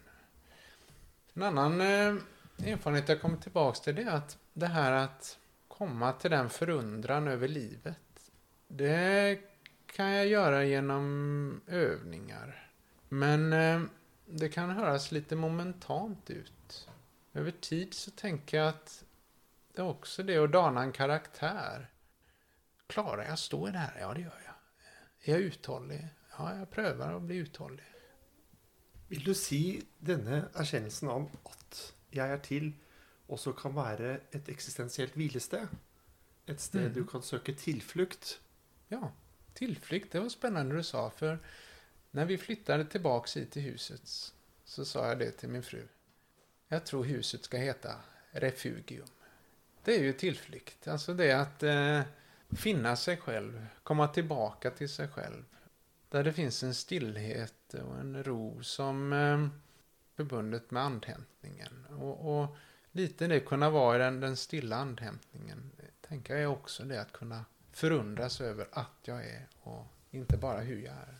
En 1.34 1.44
annan 1.44 1.82
eh, 1.82 2.16
erfarenhet 2.64 3.10
jag 3.10 3.22
kommer 3.22 3.38
tillbaks 3.38 3.80
till 3.80 3.96
det 3.96 4.02
är 4.02 4.16
att 4.16 4.38
det 4.54 4.68
här 4.68 4.92
att 4.92 5.38
komma 5.68 6.12
till 6.12 6.32
den 6.32 6.50
förundran 6.50 7.28
över 7.28 7.48
livet. 7.48 8.32
Det 8.68 9.40
kan 9.86 10.10
jag 10.10 10.28
göra 10.28 10.64
genom 10.64 11.62
övningar. 11.68 12.72
Men 13.10 13.54
eh, 13.54 13.82
det 14.26 14.50
kan 14.50 14.70
höras 14.70 15.12
lite 15.12 15.36
momentant 15.36 16.30
ut. 16.30 16.90
Över 17.34 17.52
tid 17.52 17.94
så 17.94 18.12
tänker 18.12 18.58
jag 18.58 18.68
att 18.68 19.04
det 19.74 19.82
är 19.82 19.86
också 19.86 20.24
det 20.24 20.38
att 20.38 20.52
dana 20.52 20.82
en 20.82 20.92
karaktär. 20.92 21.90
Klarar 22.88 23.24
jag 23.24 23.32
att 23.32 23.40
stå 23.40 23.68
i 23.68 23.72
det 23.72 23.78
här? 23.78 23.98
Ja, 24.00 24.14
det 24.14 24.22
gör 24.22 24.42
jag. 24.46 24.54
Eh, 24.54 25.30
är 25.30 25.34
jag 25.34 25.42
uthållig? 25.42 26.08
Ja, 26.38 26.58
jag 26.58 26.70
prövar 26.70 27.14
att 27.14 27.22
bli 27.22 27.36
uthållig. 27.36 27.86
Vill 29.08 29.24
du 29.24 29.34
si 29.34 29.84
denne 29.98 30.44
erkjennelsen 30.56 31.10
om 31.10 31.30
at 31.44 31.94
jeg 32.14 32.32
er 32.32 32.38
til, 32.38 32.74
også 33.28 33.52
kan 33.54 33.76
være 33.76 34.20
et 34.32 34.50
eksistensielt 34.50 35.14
hvilested? 35.14 35.68
Et 36.48 36.62
sted 36.62 36.86
Mhm. 36.86 36.94
du 36.94 37.04
kan 37.06 37.22
søke 37.22 37.54
tilflukt? 37.54 38.42
Ja, 38.92 39.12
tillflykt. 39.56 40.12
Det 40.14 40.22
var 40.22 40.30
spännande 40.30 40.76
du 40.76 40.84
sa. 40.84 41.10
För 41.10 41.38
när 42.12 42.26
vi 42.26 42.38
flyttade 42.38 42.86
tillbaks 42.86 43.38
hit 43.38 43.52
till 43.52 43.62
huset 43.62 44.34
så 44.66 44.86
sa 44.86 45.08
jag 45.08 45.20
det 45.20 45.32
till 45.32 45.50
min 45.50 45.64
fru. 45.64 45.88
Jag 46.68 46.86
tror 46.86 47.04
huset 47.04 47.44
ska 47.44 47.58
heta 47.58 47.96
Refugium. 48.32 49.08
Det 49.84 49.96
är 49.96 50.04
ju 50.04 50.14
tillflykt. 50.14 50.88
Alltså 50.88 51.14
det 51.14 51.32
att 51.32 51.64
eh, 51.64 52.02
finna 52.50 52.96
sig 52.96 53.18
själv, 53.18 53.66
komma 53.84 54.08
tillbaka 54.08 54.72
till 54.72 54.90
sig 54.90 55.08
själv. 55.08 55.44
Där 56.10 56.24
det 56.24 56.34
finns 56.34 56.64
en 56.64 56.74
stillhet 56.76 57.74
och 57.74 58.00
en 58.00 58.24
ro 58.24 58.64
som 58.64 59.14
eh, 59.14 59.48
förbundet 60.20 60.72
med 60.72 60.84
andhämtningen. 60.84 61.86
Och, 62.00 62.42
och 62.42 62.56
lite 62.92 63.28
det 63.28 63.40
kunna 63.40 63.70
vara 63.70 63.96
i 63.96 64.00
den, 64.00 64.20
den 64.20 64.38
stilla 64.38 64.76
andhämtningen. 64.76 65.72
Tänker 66.02 66.34
jag 66.34 66.44
är 66.44 66.48
också 66.48 66.84
det 66.84 67.02
att 67.02 67.12
kunna 67.12 67.46
förundras 67.72 68.42
över 68.42 68.68
att 68.72 68.98
jag 69.02 69.26
är 69.26 69.48
och 69.62 69.86
inte 70.12 70.38
bara 70.38 70.60
hur 70.60 70.80
jag 70.82 70.94
är. 70.94 71.16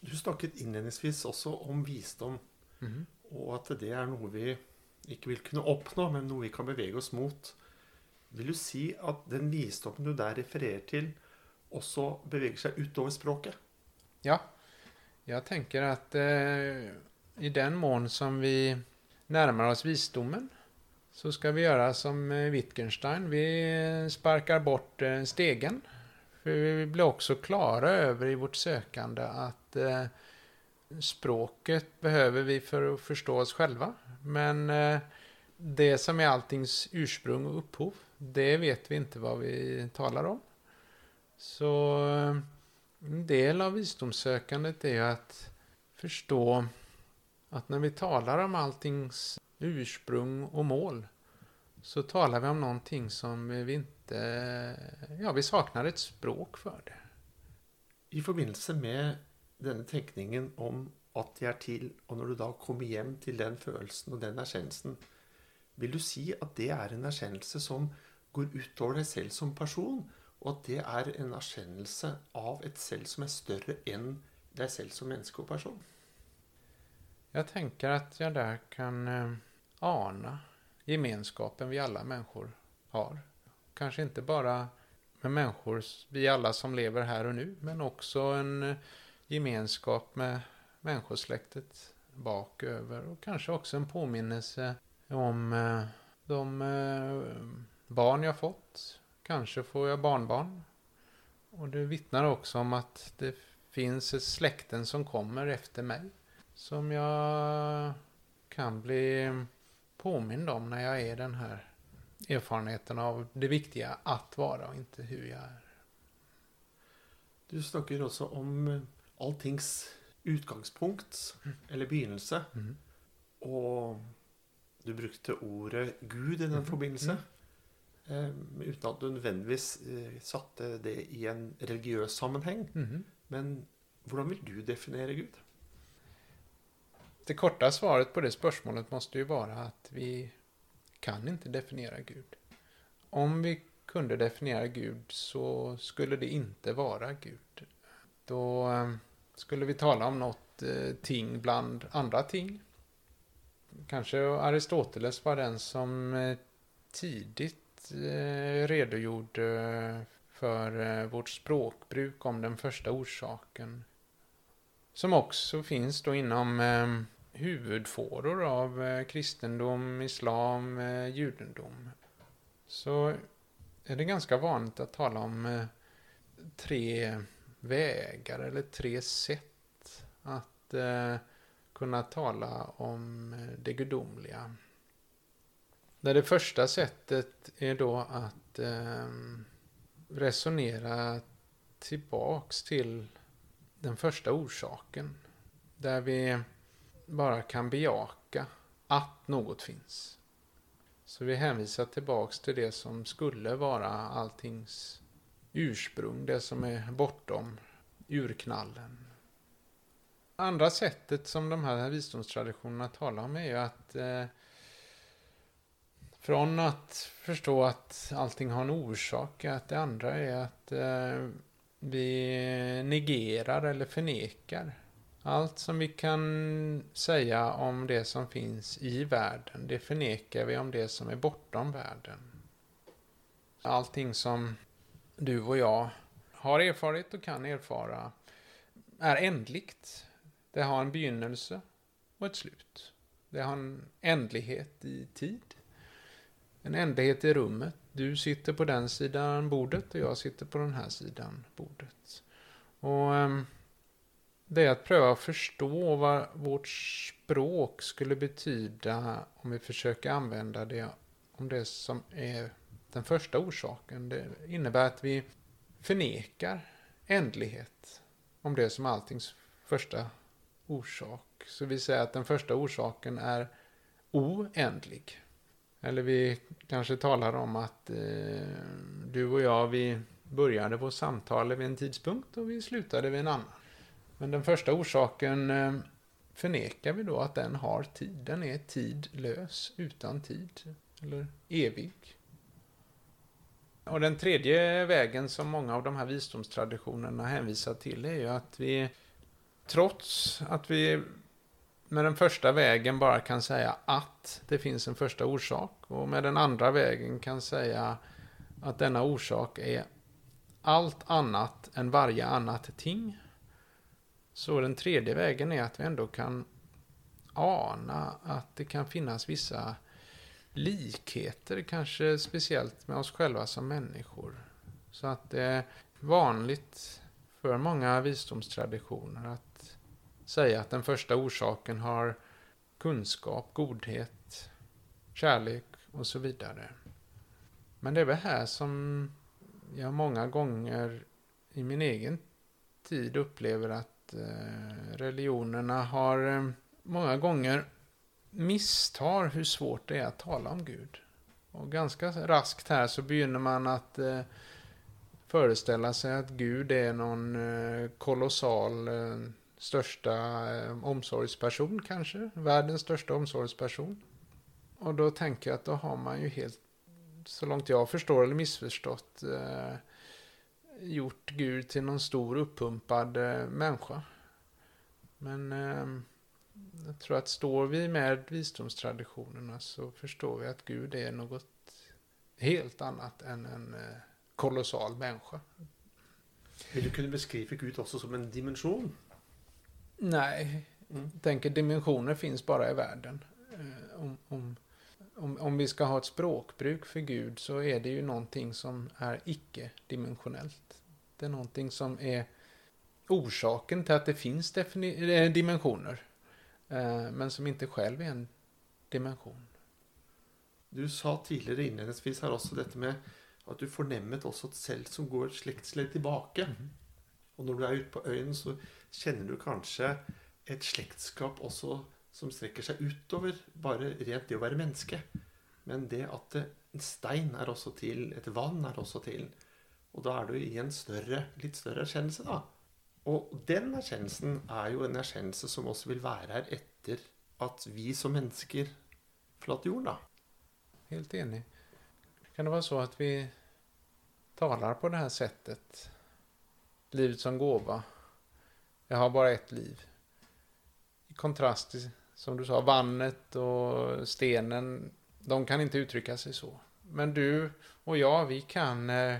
Du 0.00 0.16
snakket 0.16 0.54
innledningsvis 0.54 1.24
også 1.24 1.54
om 1.54 1.84
visdom, 1.84 2.38
Mhm. 2.78 3.06
og 3.30 3.54
at 3.54 3.80
det 3.80 3.90
er 3.92 4.06
noe 4.06 4.30
vi 4.32 4.56
ikke 5.08 5.28
vil 5.28 5.42
kunne 5.44 5.62
oppnå, 5.68 6.06
men 6.12 6.24
noe 6.28 6.40
vi 6.46 6.48
kan 6.48 6.66
bevege 6.66 6.96
oss 6.96 7.12
mot. 7.12 7.50
Vil 8.30 8.46
du 8.46 8.54
si 8.54 8.94
at 8.96 9.26
den 9.30 9.50
visdommen 9.52 10.04
du 10.06 10.14
der 10.16 10.34
refererer 10.38 10.80
til, 10.88 11.10
også 11.70 12.06
beveger 12.30 12.56
seg 12.56 12.78
utover 12.78 13.10
språket? 13.10 13.54
Ja, 14.22 14.38
jag 15.24 15.44
tänker 15.44 15.82
att 15.82 16.14
eh, 16.14 16.90
i 17.40 17.48
den 17.48 17.76
mån 17.76 18.08
som 18.08 18.40
vi 18.40 18.76
närmar 19.26 19.64
oss 19.64 19.84
visdomen 19.84 20.48
så 21.12 21.32
ska 21.32 21.52
vi 21.52 21.62
göra 21.62 21.94
som 21.94 22.32
eh, 22.32 22.50
Wittgenstein. 22.50 23.30
Vi 23.30 24.08
sparkar 24.10 24.60
bort 24.60 25.02
eh, 25.02 25.22
stegen. 25.22 25.80
För 26.42 26.50
vi 26.50 26.86
blir 26.86 27.04
också 27.04 27.34
klara 27.34 27.90
över 27.90 28.26
i 28.26 28.34
vårt 28.34 28.56
sökande 28.56 29.22
att 29.22 29.76
eh, 29.76 30.04
språket 31.00 32.00
behöver 32.00 32.42
vi 32.42 32.60
för 32.60 32.94
att 32.94 33.00
förstå 33.00 33.38
oss 33.38 33.52
själva. 33.52 33.94
Men 34.24 34.72
det 35.56 35.98
som 35.98 36.20
är 36.20 36.26
alltings 36.26 36.88
ursprung 36.92 37.46
och 37.46 37.58
upphov, 37.58 37.94
det 38.18 38.56
vet 38.56 38.90
vi 38.90 38.96
inte 38.96 39.18
vad 39.18 39.38
vi 39.38 39.88
talar 39.94 40.24
om. 40.24 40.40
Så 41.36 41.96
en 43.00 43.26
del 43.26 43.60
av 43.60 43.72
visdomssökandet 43.72 44.84
är 44.84 44.92
ju 44.92 45.00
att 45.00 45.50
förstå 45.94 46.64
att 47.50 47.68
när 47.68 47.78
vi 47.78 47.90
talar 47.90 48.38
om 48.38 48.54
alltings 48.54 49.40
ursprung 49.58 50.44
och 50.44 50.64
mål 50.64 51.06
så 51.82 52.02
talar 52.02 52.40
vi 52.40 52.48
om 52.48 52.60
någonting 52.60 53.10
som 53.10 53.48
vi 53.48 53.72
inte, 53.72 54.16
ja 55.20 55.32
vi 55.32 55.42
saknar 55.42 55.84
ett 55.84 55.98
språk 55.98 56.56
för 56.56 56.82
det. 56.84 56.96
I 58.10 58.22
förbindelse 58.22 58.74
med 58.74 59.16
denna 59.58 59.84
tenkningen 59.84 60.52
om 60.56 60.92
att 61.12 61.36
jag 61.38 61.48
är 61.48 61.58
till 61.58 61.92
och 62.06 62.16
när 62.16 62.24
du 62.24 62.34
då 62.34 62.52
kommer 62.52 62.86
hem 62.86 63.16
till 63.16 63.36
den 63.36 63.56
känslan 63.56 64.14
och 64.14 64.20
den 64.20 64.38
erkjennelsen, 64.38 64.96
vill 65.74 65.90
du 65.90 65.98
säga 65.98 66.36
att 66.40 66.56
det 66.56 66.68
är 66.68 66.92
en 66.92 67.04
erkännelse 67.04 67.60
som 67.60 67.94
går 68.32 68.56
ut 68.56 68.80
över 68.80 68.94
dig 68.94 69.04
själv 69.04 69.28
som 69.28 69.54
person, 69.54 70.10
och 70.38 70.50
att 70.50 70.64
det 70.64 70.78
är 70.78 71.20
en 71.20 71.34
erkännelse 71.34 72.16
av 72.32 72.64
ett 72.64 72.78
själv 72.78 73.04
som 73.04 73.22
är 73.22 73.26
större 73.26 73.76
än 73.84 74.22
dig 74.52 74.68
själv 74.68 74.88
som 74.88 75.08
människa 75.08 75.42
och 75.42 75.48
person? 75.48 75.82
Jag 77.32 77.48
tänker 77.48 77.90
att 77.90 78.20
jag 78.20 78.34
där 78.34 78.58
kan 78.68 79.08
eh, 79.08 79.32
ana 79.78 80.38
gemenskapen 80.84 81.68
vi 81.68 81.78
alla 81.78 82.04
människor 82.04 82.50
har. 82.90 83.18
Kanske 83.74 84.02
inte 84.02 84.22
bara 84.22 84.68
med 85.20 85.32
människor, 85.32 85.84
vi 86.08 86.28
alla 86.28 86.52
som 86.52 86.74
lever 86.74 87.02
här 87.02 87.24
och 87.24 87.34
nu, 87.34 87.56
men 87.60 87.80
också 87.80 88.20
en 88.20 88.62
eh, 88.62 88.76
gemenskap 89.26 90.16
med 90.16 90.40
människosläktet 90.80 91.94
baköver 92.14 93.06
och 93.06 93.20
kanske 93.20 93.52
också 93.52 93.76
en 93.76 93.88
påminnelse 93.88 94.74
om 95.08 95.52
eh, 95.52 95.84
de 96.24 96.62
eh, 96.62 97.46
barn 97.86 98.22
jag 98.22 98.38
fått. 98.38 99.00
Kanske 99.22 99.62
får 99.62 99.88
jag 99.88 100.00
barnbarn. 100.00 100.62
Och 101.50 101.68
det 101.68 101.84
vittnar 101.84 102.24
också 102.24 102.58
om 102.58 102.72
att 102.72 103.12
det 103.16 103.34
finns 103.70 104.14
ett 104.14 104.22
släkten 104.22 104.86
som 104.86 105.04
kommer 105.04 105.46
efter 105.46 105.82
mig 105.82 106.10
som 106.60 106.92
jag 106.92 107.92
kan 108.48 108.82
bli 108.82 109.30
påmind 109.96 110.50
om 110.50 110.70
när 110.70 110.80
jag 110.82 111.00
är 111.02 111.16
den 111.16 111.34
här 111.34 111.68
erfarenheten 112.28 112.98
av 112.98 113.26
det 113.32 113.48
viktiga 113.48 113.98
att 114.02 114.38
vara 114.38 114.68
och 114.68 114.74
inte 114.74 115.02
hur 115.02 115.24
jag 115.26 115.40
är. 115.42 115.60
Du 117.46 117.62
snakker 117.62 118.02
også 118.02 118.26
om 118.26 118.80
alltings 119.18 119.88
utgangspunkt, 120.22 121.36
eller 121.68 121.86
begynnelse, 121.86 122.44
Mhm. 122.52 122.76
og 123.40 124.04
du 124.82 124.94
brukte 124.94 125.32
ordet 125.34 125.94
Gud 126.00 126.40
i 126.40 126.46
den 126.46 126.50
Mhm. 126.58 126.64
forbindelse. 126.66 127.16
Eh, 128.06 128.28
uten 128.60 128.90
at 128.90 129.00
du 129.00 129.10
nødvendigvis 129.10 129.76
eh, 129.86 130.20
satte 130.20 130.78
det 130.78 131.06
i 131.10 131.26
en 131.26 131.54
religiøs 131.60 132.10
sammenheng. 132.12 132.68
Mhm. 132.74 133.04
Men 133.28 133.66
hvordan 134.04 134.28
vil 134.30 134.44
du 134.46 134.60
definere 134.60 135.14
Gud? 135.14 135.36
Det 137.24 137.34
korta 137.34 137.70
svaret 137.72 138.12
på 138.12 138.20
det 138.20 138.30
spörsmålet 138.30 138.90
måste 138.90 139.18
ju 139.18 139.24
vara 139.24 139.52
att 139.52 139.88
vi 139.90 140.30
kan 141.00 141.28
inte 141.28 141.48
definiera 141.48 142.00
Gud. 142.00 142.36
Om 143.10 143.42
vi 143.42 143.60
kunde 143.86 144.16
definiera 144.16 144.66
Gud 144.66 145.04
så 145.08 145.76
skulle 145.76 146.16
det 146.16 146.26
inte 146.26 146.72
vara 146.72 147.12
Gud. 147.12 147.66
Då 148.24 148.72
eh, 148.72 148.92
skulle 149.34 149.66
vi 149.66 149.74
tala 149.74 150.06
om 150.06 150.18
något 150.18 150.62
eh, 150.62 150.94
ting 151.02 151.40
bland 151.40 151.86
andra 151.90 152.22
ting. 152.22 152.62
Kanske 153.86 154.18
Aristoteles 154.20 155.24
var 155.24 155.36
den 155.36 155.58
som 155.58 156.14
eh, 156.14 156.38
tidigt 156.92 157.56
redogjorde 158.66 160.06
för 160.28 161.04
vårt 161.06 161.28
språkbruk 161.28 162.26
om 162.26 162.40
den 162.40 162.56
första 162.56 162.90
orsaken. 162.90 163.84
Som 165.00 165.12
också 165.12 165.62
finns 165.62 166.02
då 166.02 166.14
inom 166.14 166.60
eh, 166.60 167.02
huvudfåror 167.40 168.44
av 168.44 168.82
eh, 168.82 169.04
kristendom, 169.04 170.02
islam, 170.02 170.78
eh, 170.78 171.08
judendom. 171.08 171.90
Så 172.66 173.14
är 173.84 173.96
det 173.96 174.04
ganska 174.04 174.36
vanligt 174.36 174.80
att 174.80 174.92
tala 174.92 175.20
om 175.20 175.46
eh, 175.46 175.64
tre 176.56 177.22
vägar 177.60 178.38
eller 178.38 178.62
tre 178.62 179.02
sätt 179.02 180.04
att 180.22 180.74
eh, 180.74 181.16
kunna 181.72 182.02
tala 182.02 182.64
om 182.64 183.32
eh, 183.32 183.58
det 183.58 183.72
gudomliga. 183.72 184.54
Där 186.00 186.14
det 186.14 186.22
första 186.22 186.68
sättet 186.68 187.50
är 187.58 187.74
då 187.74 187.96
att 187.96 188.58
eh, 188.58 189.08
resonera 190.08 191.20
tillbaks 191.78 192.62
till 192.62 193.06
den 193.80 193.96
första 193.96 194.32
orsaken. 194.32 195.16
Där 195.76 196.00
vi 196.00 196.42
bara 197.06 197.42
kan 197.42 197.70
bejaka 197.70 198.46
att 198.86 199.28
något 199.28 199.62
finns. 199.62 200.18
Så 201.04 201.24
vi 201.24 201.34
hänvisar 201.34 201.84
tillbaks 201.84 202.40
till 202.40 202.54
det 202.54 202.72
som 202.72 203.04
skulle 203.04 203.54
vara 203.54 203.88
alltings 203.88 205.00
ursprung, 205.52 206.26
det 206.26 206.40
som 206.40 206.64
är 206.64 206.92
bortom 206.92 207.60
urknallen. 208.08 209.06
Andra 210.36 210.70
sättet 210.70 211.26
som 211.26 211.48
de 211.48 211.64
här 211.64 211.90
visdomstraditionerna 211.90 212.88
talar 212.88 213.22
om 213.22 213.36
är 213.36 213.44
ju 213.44 213.56
att 213.56 213.96
eh, 213.96 214.24
från 216.20 216.58
att 216.58 216.94
förstå 217.12 217.64
att 217.64 218.12
allting 218.16 218.50
har 218.50 218.62
en 218.62 218.70
orsak, 218.70 219.44
att 219.44 219.68
det 219.68 219.78
andra 219.78 220.14
är 220.14 220.36
att 220.36 220.72
eh, 220.72 221.28
vi 221.80 222.82
negerar 222.82 223.62
eller 223.62 223.86
förnekar 223.86 224.72
allt 225.22 225.58
som 225.58 225.78
vi 225.78 225.88
kan 225.88 226.84
säga 226.92 227.52
om 227.52 227.86
det 227.86 228.04
som 228.04 228.28
finns 228.28 228.78
i 228.78 229.04
världen, 229.04 229.66
det 229.66 229.78
förnekar 229.78 230.44
vi 230.44 230.56
om 230.56 230.70
det 230.70 230.88
som 230.88 231.08
är 231.08 231.16
bortom 231.16 231.72
världen. 231.72 232.18
Allting 233.62 234.14
som 234.14 234.56
du 235.16 235.42
och 235.42 235.58
jag 235.58 235.90
har 236.32 236.60
erfarit 236.60 237.14
och 237.14 237.22
kan 237.22 237.46
erfara 237.46 238.12
är 238.98 239.16
ändligt. 239.16 240.06
Det 240.50 240.62
har 240.62 240.80
en 240.80 240.92
begynnelse 240.92 241.60
och 242.18 242.26
ett 242.26 242.36
slut. 242.36 242.92
Det 243.28 243.40
har 243.40 243.52
en 243.52 243.88
ändlighet 244.00 244.84
i 244.84 245.06
tid. 245.14 245.54
En 246.62 246.74
ändlighet 246.74 247.24
i 247.24 247.34
rummet. 247.34 247.74
Du 247.92 248.16
sitter 248.16 248.52
på 248.52 248.64
den 248.64 248.88
sidan 248.88 249.48
bordet 249.48 249.94
och 249.94 250.00
jag 250.00 250.18
sitter 250.18 250.46
på 250.46 250.58
den 250.58 250.72
här 250.72 250.88
sidan 250.88 251.44
bordet. 251.56 252.22
Och 252.80 253.14
ehm, 253.14 253.46
det 254.46 254.62
är 254.62 254.70
att 254.70 254.84
pröva 254.84 255.12
att 255.12 255.18
förstå 255.18 255.96
vad 255.96 256.28
vårt 256.34 256.68
språk 256.68 257.82
skulle 257.82 258.16
betyda 258.16 259.26
om 259.34 259.50
vi 259.50 259.58
försöker 259.58 260.10
använda 260.10 260.64
det 260.64 260.88
om 261.32 261.48
det 261.48 261.64
som 261.64 262.02
är 262.10 262.50
den 262.92 263.04
första 263.04 263.38
orsaken. 263.38 264.08
Det 264.08 264.26
innebär 264.46 264.84
att 264.84 265.04
vi 265.04 265.22
förnekar 265.80 266.60
ändlighet 267.06 268.00
om 268.42 268.54
det 268.54 268.70
som 268.70 268.86
alltings 268.86 269.34
första 269.64 270.10
orsak. 270.66 271.44
Så 271.46 271.64
vi 271.64 271.78
säger 271.78 272.02
att 272.02 272.12
den 272.12 272.24
första 272.24 272.54
orsaken 272.54 273.18
är 273.18 273.48
oändlig. 274.10 275.20
Eller 275.80 276.02
vi 276.02 276.40
kanske 276.66 276.96
talar 276.96 277.32
om 277.32 277.56
att 277.56 277.90
eh, 277.90 277.96
du 279.06 279.26
och 279.26 279.40
jag, 279.40 279.68
vi 279.68 280.00
började 280.22 280.76
vårt 280.76 280.94
samtal 280.94 281.54
vid 281.54 281.66
en 281.66 281.76
tidpunkt 281.76 282.36
och 282.36 282.50
vi 282.50 282.62
slutade 282.62 283.10
vid 283.10 283.20
en 283.20 283.28
annan. 283.28 283.44
Men 284.18 284.30
den 284.30 284.44
första 284.44 284.72
orsaken 284.72 285.50
eh, 285.50 285.74
förnekar 286.34 286.92
vi 286.92 287.02
då 287.02 287.18
att 287.18 287.34
den 287.34 287.54
har 287.54 287.82
tid. 287.82 288.16
Den 288.24 288.42
är 288.42 288.58
tidlös, 288.58 289.72
utan 289.76 290.20
tid. 290.20 290.60
Eller 291.02 291.26
evig. 291.48 291.92
Och 293.84 294.00
den 294.00 294.16
tredje 294.16 294.84
vägen 294.84 295.28
som 295.28 295.48
många 295.48 295.74
av 295.74 295.82
de 295.82 295.96
här 295.96 296.06
visdomstraditionerna 296.06 297.26
hänvisar 297.26 297.74
till 297.74 298.04
är 298.04 298.14
ju 298.14 298.28
att 298.28 298.60
vi, 298.60 298.88
trots 299.66 300.42
att 300.48 300.70
vi 300.70 301.02
med 301.90 302.04
den 302.04 302.16
första 302.16 302.52
vägen 302.52 302.98
bara 302.98 303.20
kan 303.20 303.42
säga 303.42 303.76
att 303.84 304.42
det 304.48 304.58
finns 304.58 304.88
en 304.88 304.94
första 304.94 305.26
orsak 305.26 305.72
och 305.86 306.08
med 306.08 306.22
den 306.22 306.36
andra 306.36 306.70
vägen 306.70 307.18
kan 307.18 307.40
säga 307.40 307.96
att 308.62 308.78
denna 308.78 309.02
orsak 309.02 309.58
är 309.58 309.84
allt 310.62 311.10
annat 311.10 311.70
än 311.74 311.90
varje 311.90 312.26
annat 312.26 312.70
ting. 312.76 313.18
Så 314.32 314.60
den 314.60 314.74
tredje 314.74 315.14
vägen 315.14 315.52
är 315.52 315.62
att 315.62 315.80
vi 315.80 315.84
ändå 315.84 316.06
kan 316.06 316.44
ana 317.32 318.14
att 318.22 318.56
det 318.56 318.64
kan 318.64 318.86
finnas 318.86 319.28
vissa 319.28 319.74
likheter, 320.52 321.62
kanske 321.62 322.18
speciellt 322.18 322.88
med 322.88 322.96
oss 322.96 323.10
själva 323.10 323.46
som 323.46 323.68
människor. 323.68 324.34
Så 324.90 325.06
att 325.06 325.30
det 325.30 325.42
är 325.42 325.66
vanligt 326.00 327.02
för 327.40 327.58
många 327.58 328.00
visdomstraditioner 328.00 329.28
att 329.28 329.49
säga 330.30 330.60
att 330.60 330.70
den 330.70 330.82
första 330.82 331.16
orsaken 331.16 331.78
har 331.78 332.14
kunskap, 332.78 333.50
godhet, 333.52 334.50
kärlek 335.14 335.64
och 335.92 336.06
så 336.06 336.18
vidare. 336.18 336.68
Men 337.80 337.94
det 337.94 338.00
är 338.00 338.04
väl 338.04 338.16
här 338.16 338.46
som 338.46 339.10
jag 339.74 339.94
många 339.94 340.26
gånger 340.26 341.04
i 341.52 341.62
min 341.62 341.82
egen 341.82 342.18
tid 342.82 343.16
upplever 343.16 343.68
att 343.68 344.14
eh, 344.14 344.96
religionerna 344.96 345.82
har 345.82 346.36
eh, 346.36 346.50
många 346.82 347.16
gånger 347.16 347.64
misstar 348.30 349.26
hur 349.26 349.44
svårt 349.44 349.88
det 349.88 349.98
är 349.98 350.06
att 350.06 350.18
tala 350.18 350.50
om 350.50 350.64
Gud. 350.64 350.96
Och 351.50 351.72
ganska 351.72 352.10
raskt 352.10 352.68
här 352.68 352.86
så 352.86 353.02
begynner 353.02 353.38
man 353.38 353.66
att 353.66 353.98
eh, 353.98 354.20
föreställa 355.26 355.92
sig 355.92 356.14
att 356.14 356.30
Gud 356.30 356.72
är 356.72 356.92
någon 356.92 357.36
eh, 357.36 357.90
kolossal 357.98 358.88
eh, 358.88 359.18
största 359.60 360.14
eh, 360.56 360.84
omsorgsperson 360.84 361.82
kanske. 361.82 362.30
Världens 362.34 362.80
största 362.80 363.14
omsorgsperson. 363.14 364.02
Och 364.78 364.94
då 364.94 365.10
tänker 365.10 365.50
jag 365.50 365.54
att 365.54 365.64
då 365.64 365.72
har 365.72 365.96
man 365.96 366.22
ju 366.22 366.28
helt, 366.28 366.60
så 367.24 367.46
långt 367.46 367.68
jag 367.68 367.90
förstår 367.90 368.24
eller 368.24 368.34
missförstått, 368.34 369.22
eh, 369.22 369.74
gjort 370.80 371.30
Gud 371.30 371.68
till 371.68 371.82
någon 371.82 372.00
stor 372.00 372.36
uppumpad 372.36 373.16
eh, 373.16 373.46
människa. 373.46 374.02
Men 375.18 375.52
eh, 375.52 375.86
jag 376.86 376.98
tror 376.98 377.16
att 377.16 377.28
står 377.28 377.66
vi 377.66 377.88
med 377.88 378.24
visdomstraditionerna 378.28 379.60
så 379.60 379.90
förstår 379.90 380.38
vi 380.38 380.46
att 380.46 380.64
Gud 380.64 380.94
är 380.94 381.12
något 381.12 381.46
helt 382.38 382.80
annat 382.80 383.22
än 383.22 383.46
en 383.46 383.74
eh, 383.74 383.96
kolossal 384.36 384.96
människa. 384.96 385.40
Vill 386.74 386.84
du 386.84 386.90
kunna 386.90 387.08
beskriva 387.08 387.56
Gud 387.56 387.78
också 387.78 387.98
som 387.98 388.14
en 388.14 388.30
dimension? 388.30 388.96
Nej, 390.02 390.66
mm. 390.90 391.10
jag 391.12 391.22
tänker 391.22 391.50
dimensioner 391.50 392.14
finns 392.14 392.46
bara 392.46 392.70
i 392.70 392.74
världen. 392.74 393.24
Eh, 393.52 394.00
om, 394.00 394.18
om, 394.28 394.56
om, 395.14 395.38
om 395.38 395.56
vi 395.56 395.68
ska 395.68 395.84
ha 395.84 395.98
ett 395.98 396.04
språkbruk 396.04 396.86
för 396.86 397.00
Gud 397.00 397.38
så 397.38 397.62
är 397.62 397.80
det 397.80 397.88
ju 397.88 398.02
någonting 398.02 398.54
som 398.54 398.90
är 398.96 399.20
icke-dimensionellt. 399.24 400.82
Det 401.16 401.26
är 401.26 401.30
någonting 401.30 401.70
som 401.70 402.00
är 402.00 402.24
orsaken 403.08 403.84
till 403.84 403.94
att 403.94 404.06
det 404.06 404.14
finns 404.14 404.56
eh, 404.56 405.32
dimensioner. 405.32 406.02
Eh, 406.68 407.10
men 407.10 407.30
som 407.30 407.46
inte 407.46 407.66
själv 407.66 408.00
är 408.00 408.10
en 408.10 408.28
dimension. 408.88 409.46
Du 410.68 410.88
sa 410.88 411.24
tidigare 411.26 411.66
inledningsvis 411.66 412.22
här 412.22 412.32
också 412.32 412.54
detta 412.54 412.78
med 412.78 412.94
att 413.44 413.58
du 413.58 413.68
förnemmet 413.68 414.24
också 414.24 414.46
ett 414.46 414.54
cell 414.54 414.86
som 414.86 415.08
går 415.08 415.26
ett 415.26 415.34
släktsled 415.34 415.92
tillbaka. 415.92 416.44
Mm. 416.44 416.70
Och 417.36 417.44
när 417.44 417.54
du 417.54 417.66
är 417.66 417.72
ute 417.72 417.90
på 417.90 418.06
ön 418.06 418.34
så 418.34 418.56
känner 418.90 419.24
du 419.24 419.36
kanske 419.36 419.96
ett 420.44 420.62
släktskap 420.62 421.40
också 421.40 421.84
som 422.12 422.30
sträcker 422.30 422.62
sig 422.62 422.76
utöver 422.78 423.36
bara 423.52 423.78
rent 423.78 424.28
det 424.28 424.34
att 424.34 424.40
vara 424.40 424.56
människa. 424.56 424.98
Men 425.64 425.88
det 425.88 426.04
att 426.04 426.34
en 426.72 426.80
sten 426.80 427.34
är 427.34 427.48
också 427.48 427.70
till, 427.70 428.12
ett 428.12 428.26
vann 428.26 428.64
är 428.64 428.78
också 428.78 429.00
till. 429.00 429.28
Och 429.92 430.02
då 430.02 430.10
är 430.10 430.24
du 430.24 430.38
i 430.38 430.58
en 430.58 430.72
större, 430.72 431.24
lite 431.34 431.58
större 431.58 431.80
erkännelse 431.80 432.22
då. 432.22 432.42
Och 433.02 433.32
den 433.46 433.74
erkännelsen 433.74 434.40
är 434.48 434.70
ju 434.70 434.84
en 434.84 434.96
erkännelse 434.96 435.48
som 435.48 435.68
också 435.68 435.88
vill 435.88 436.00
vara 436.00 436.14
här 436.14 436.46
efter 436.48 436.98
att 437.36 437.66
vi 437.66 437.94
som 437.94 438.12
människor 438.12 438.68
förlåt 439.38 439.64
jorden. 439.64 439.94
Helt 440.88 441.14
enig. 441.14 441.42
Kan 442.36 442.44
det 442.44 442.50
vara 442.50 442.62
så 442.62 442.78
att 442.78 443.00
vi 443.00 443.28
talar 444.34 444.74
på 444.74 444.88
det 444.88 444.96
här 444.96 445.08
sättet? 445.08 445.90
Livet 446.90 447.20
som 447.20 447.38
gåva. 447.38 447.82
Jag 448.92 448.96
har 448.96 449.10
bara 449.10 449.30
ett 449.30 449.52
liv. 449.52 449.86
I 451.08 451.14
kontrast 451.14 451.70
till, 451.70 451.90
som 452.14 452.36
du 452.36 452.44
sa, 452.44 452.60
vannet 452.60 453.36
och 453.36 454.08
stenen. 454.08 454.90
De 455.18 455.46
kan 455.46 455.60
inte 455.60 455.78
uttrycka 455.78 456.16
sig 456.16 456.32
så. 456.32 456.60
Men 456.82 457.14
du 457.14 457.50
och 457.84 457.98
jag, 457.98 458.26
vi 458.26 458.40
kan, 458.40 458.90
eh, 458.90 459.18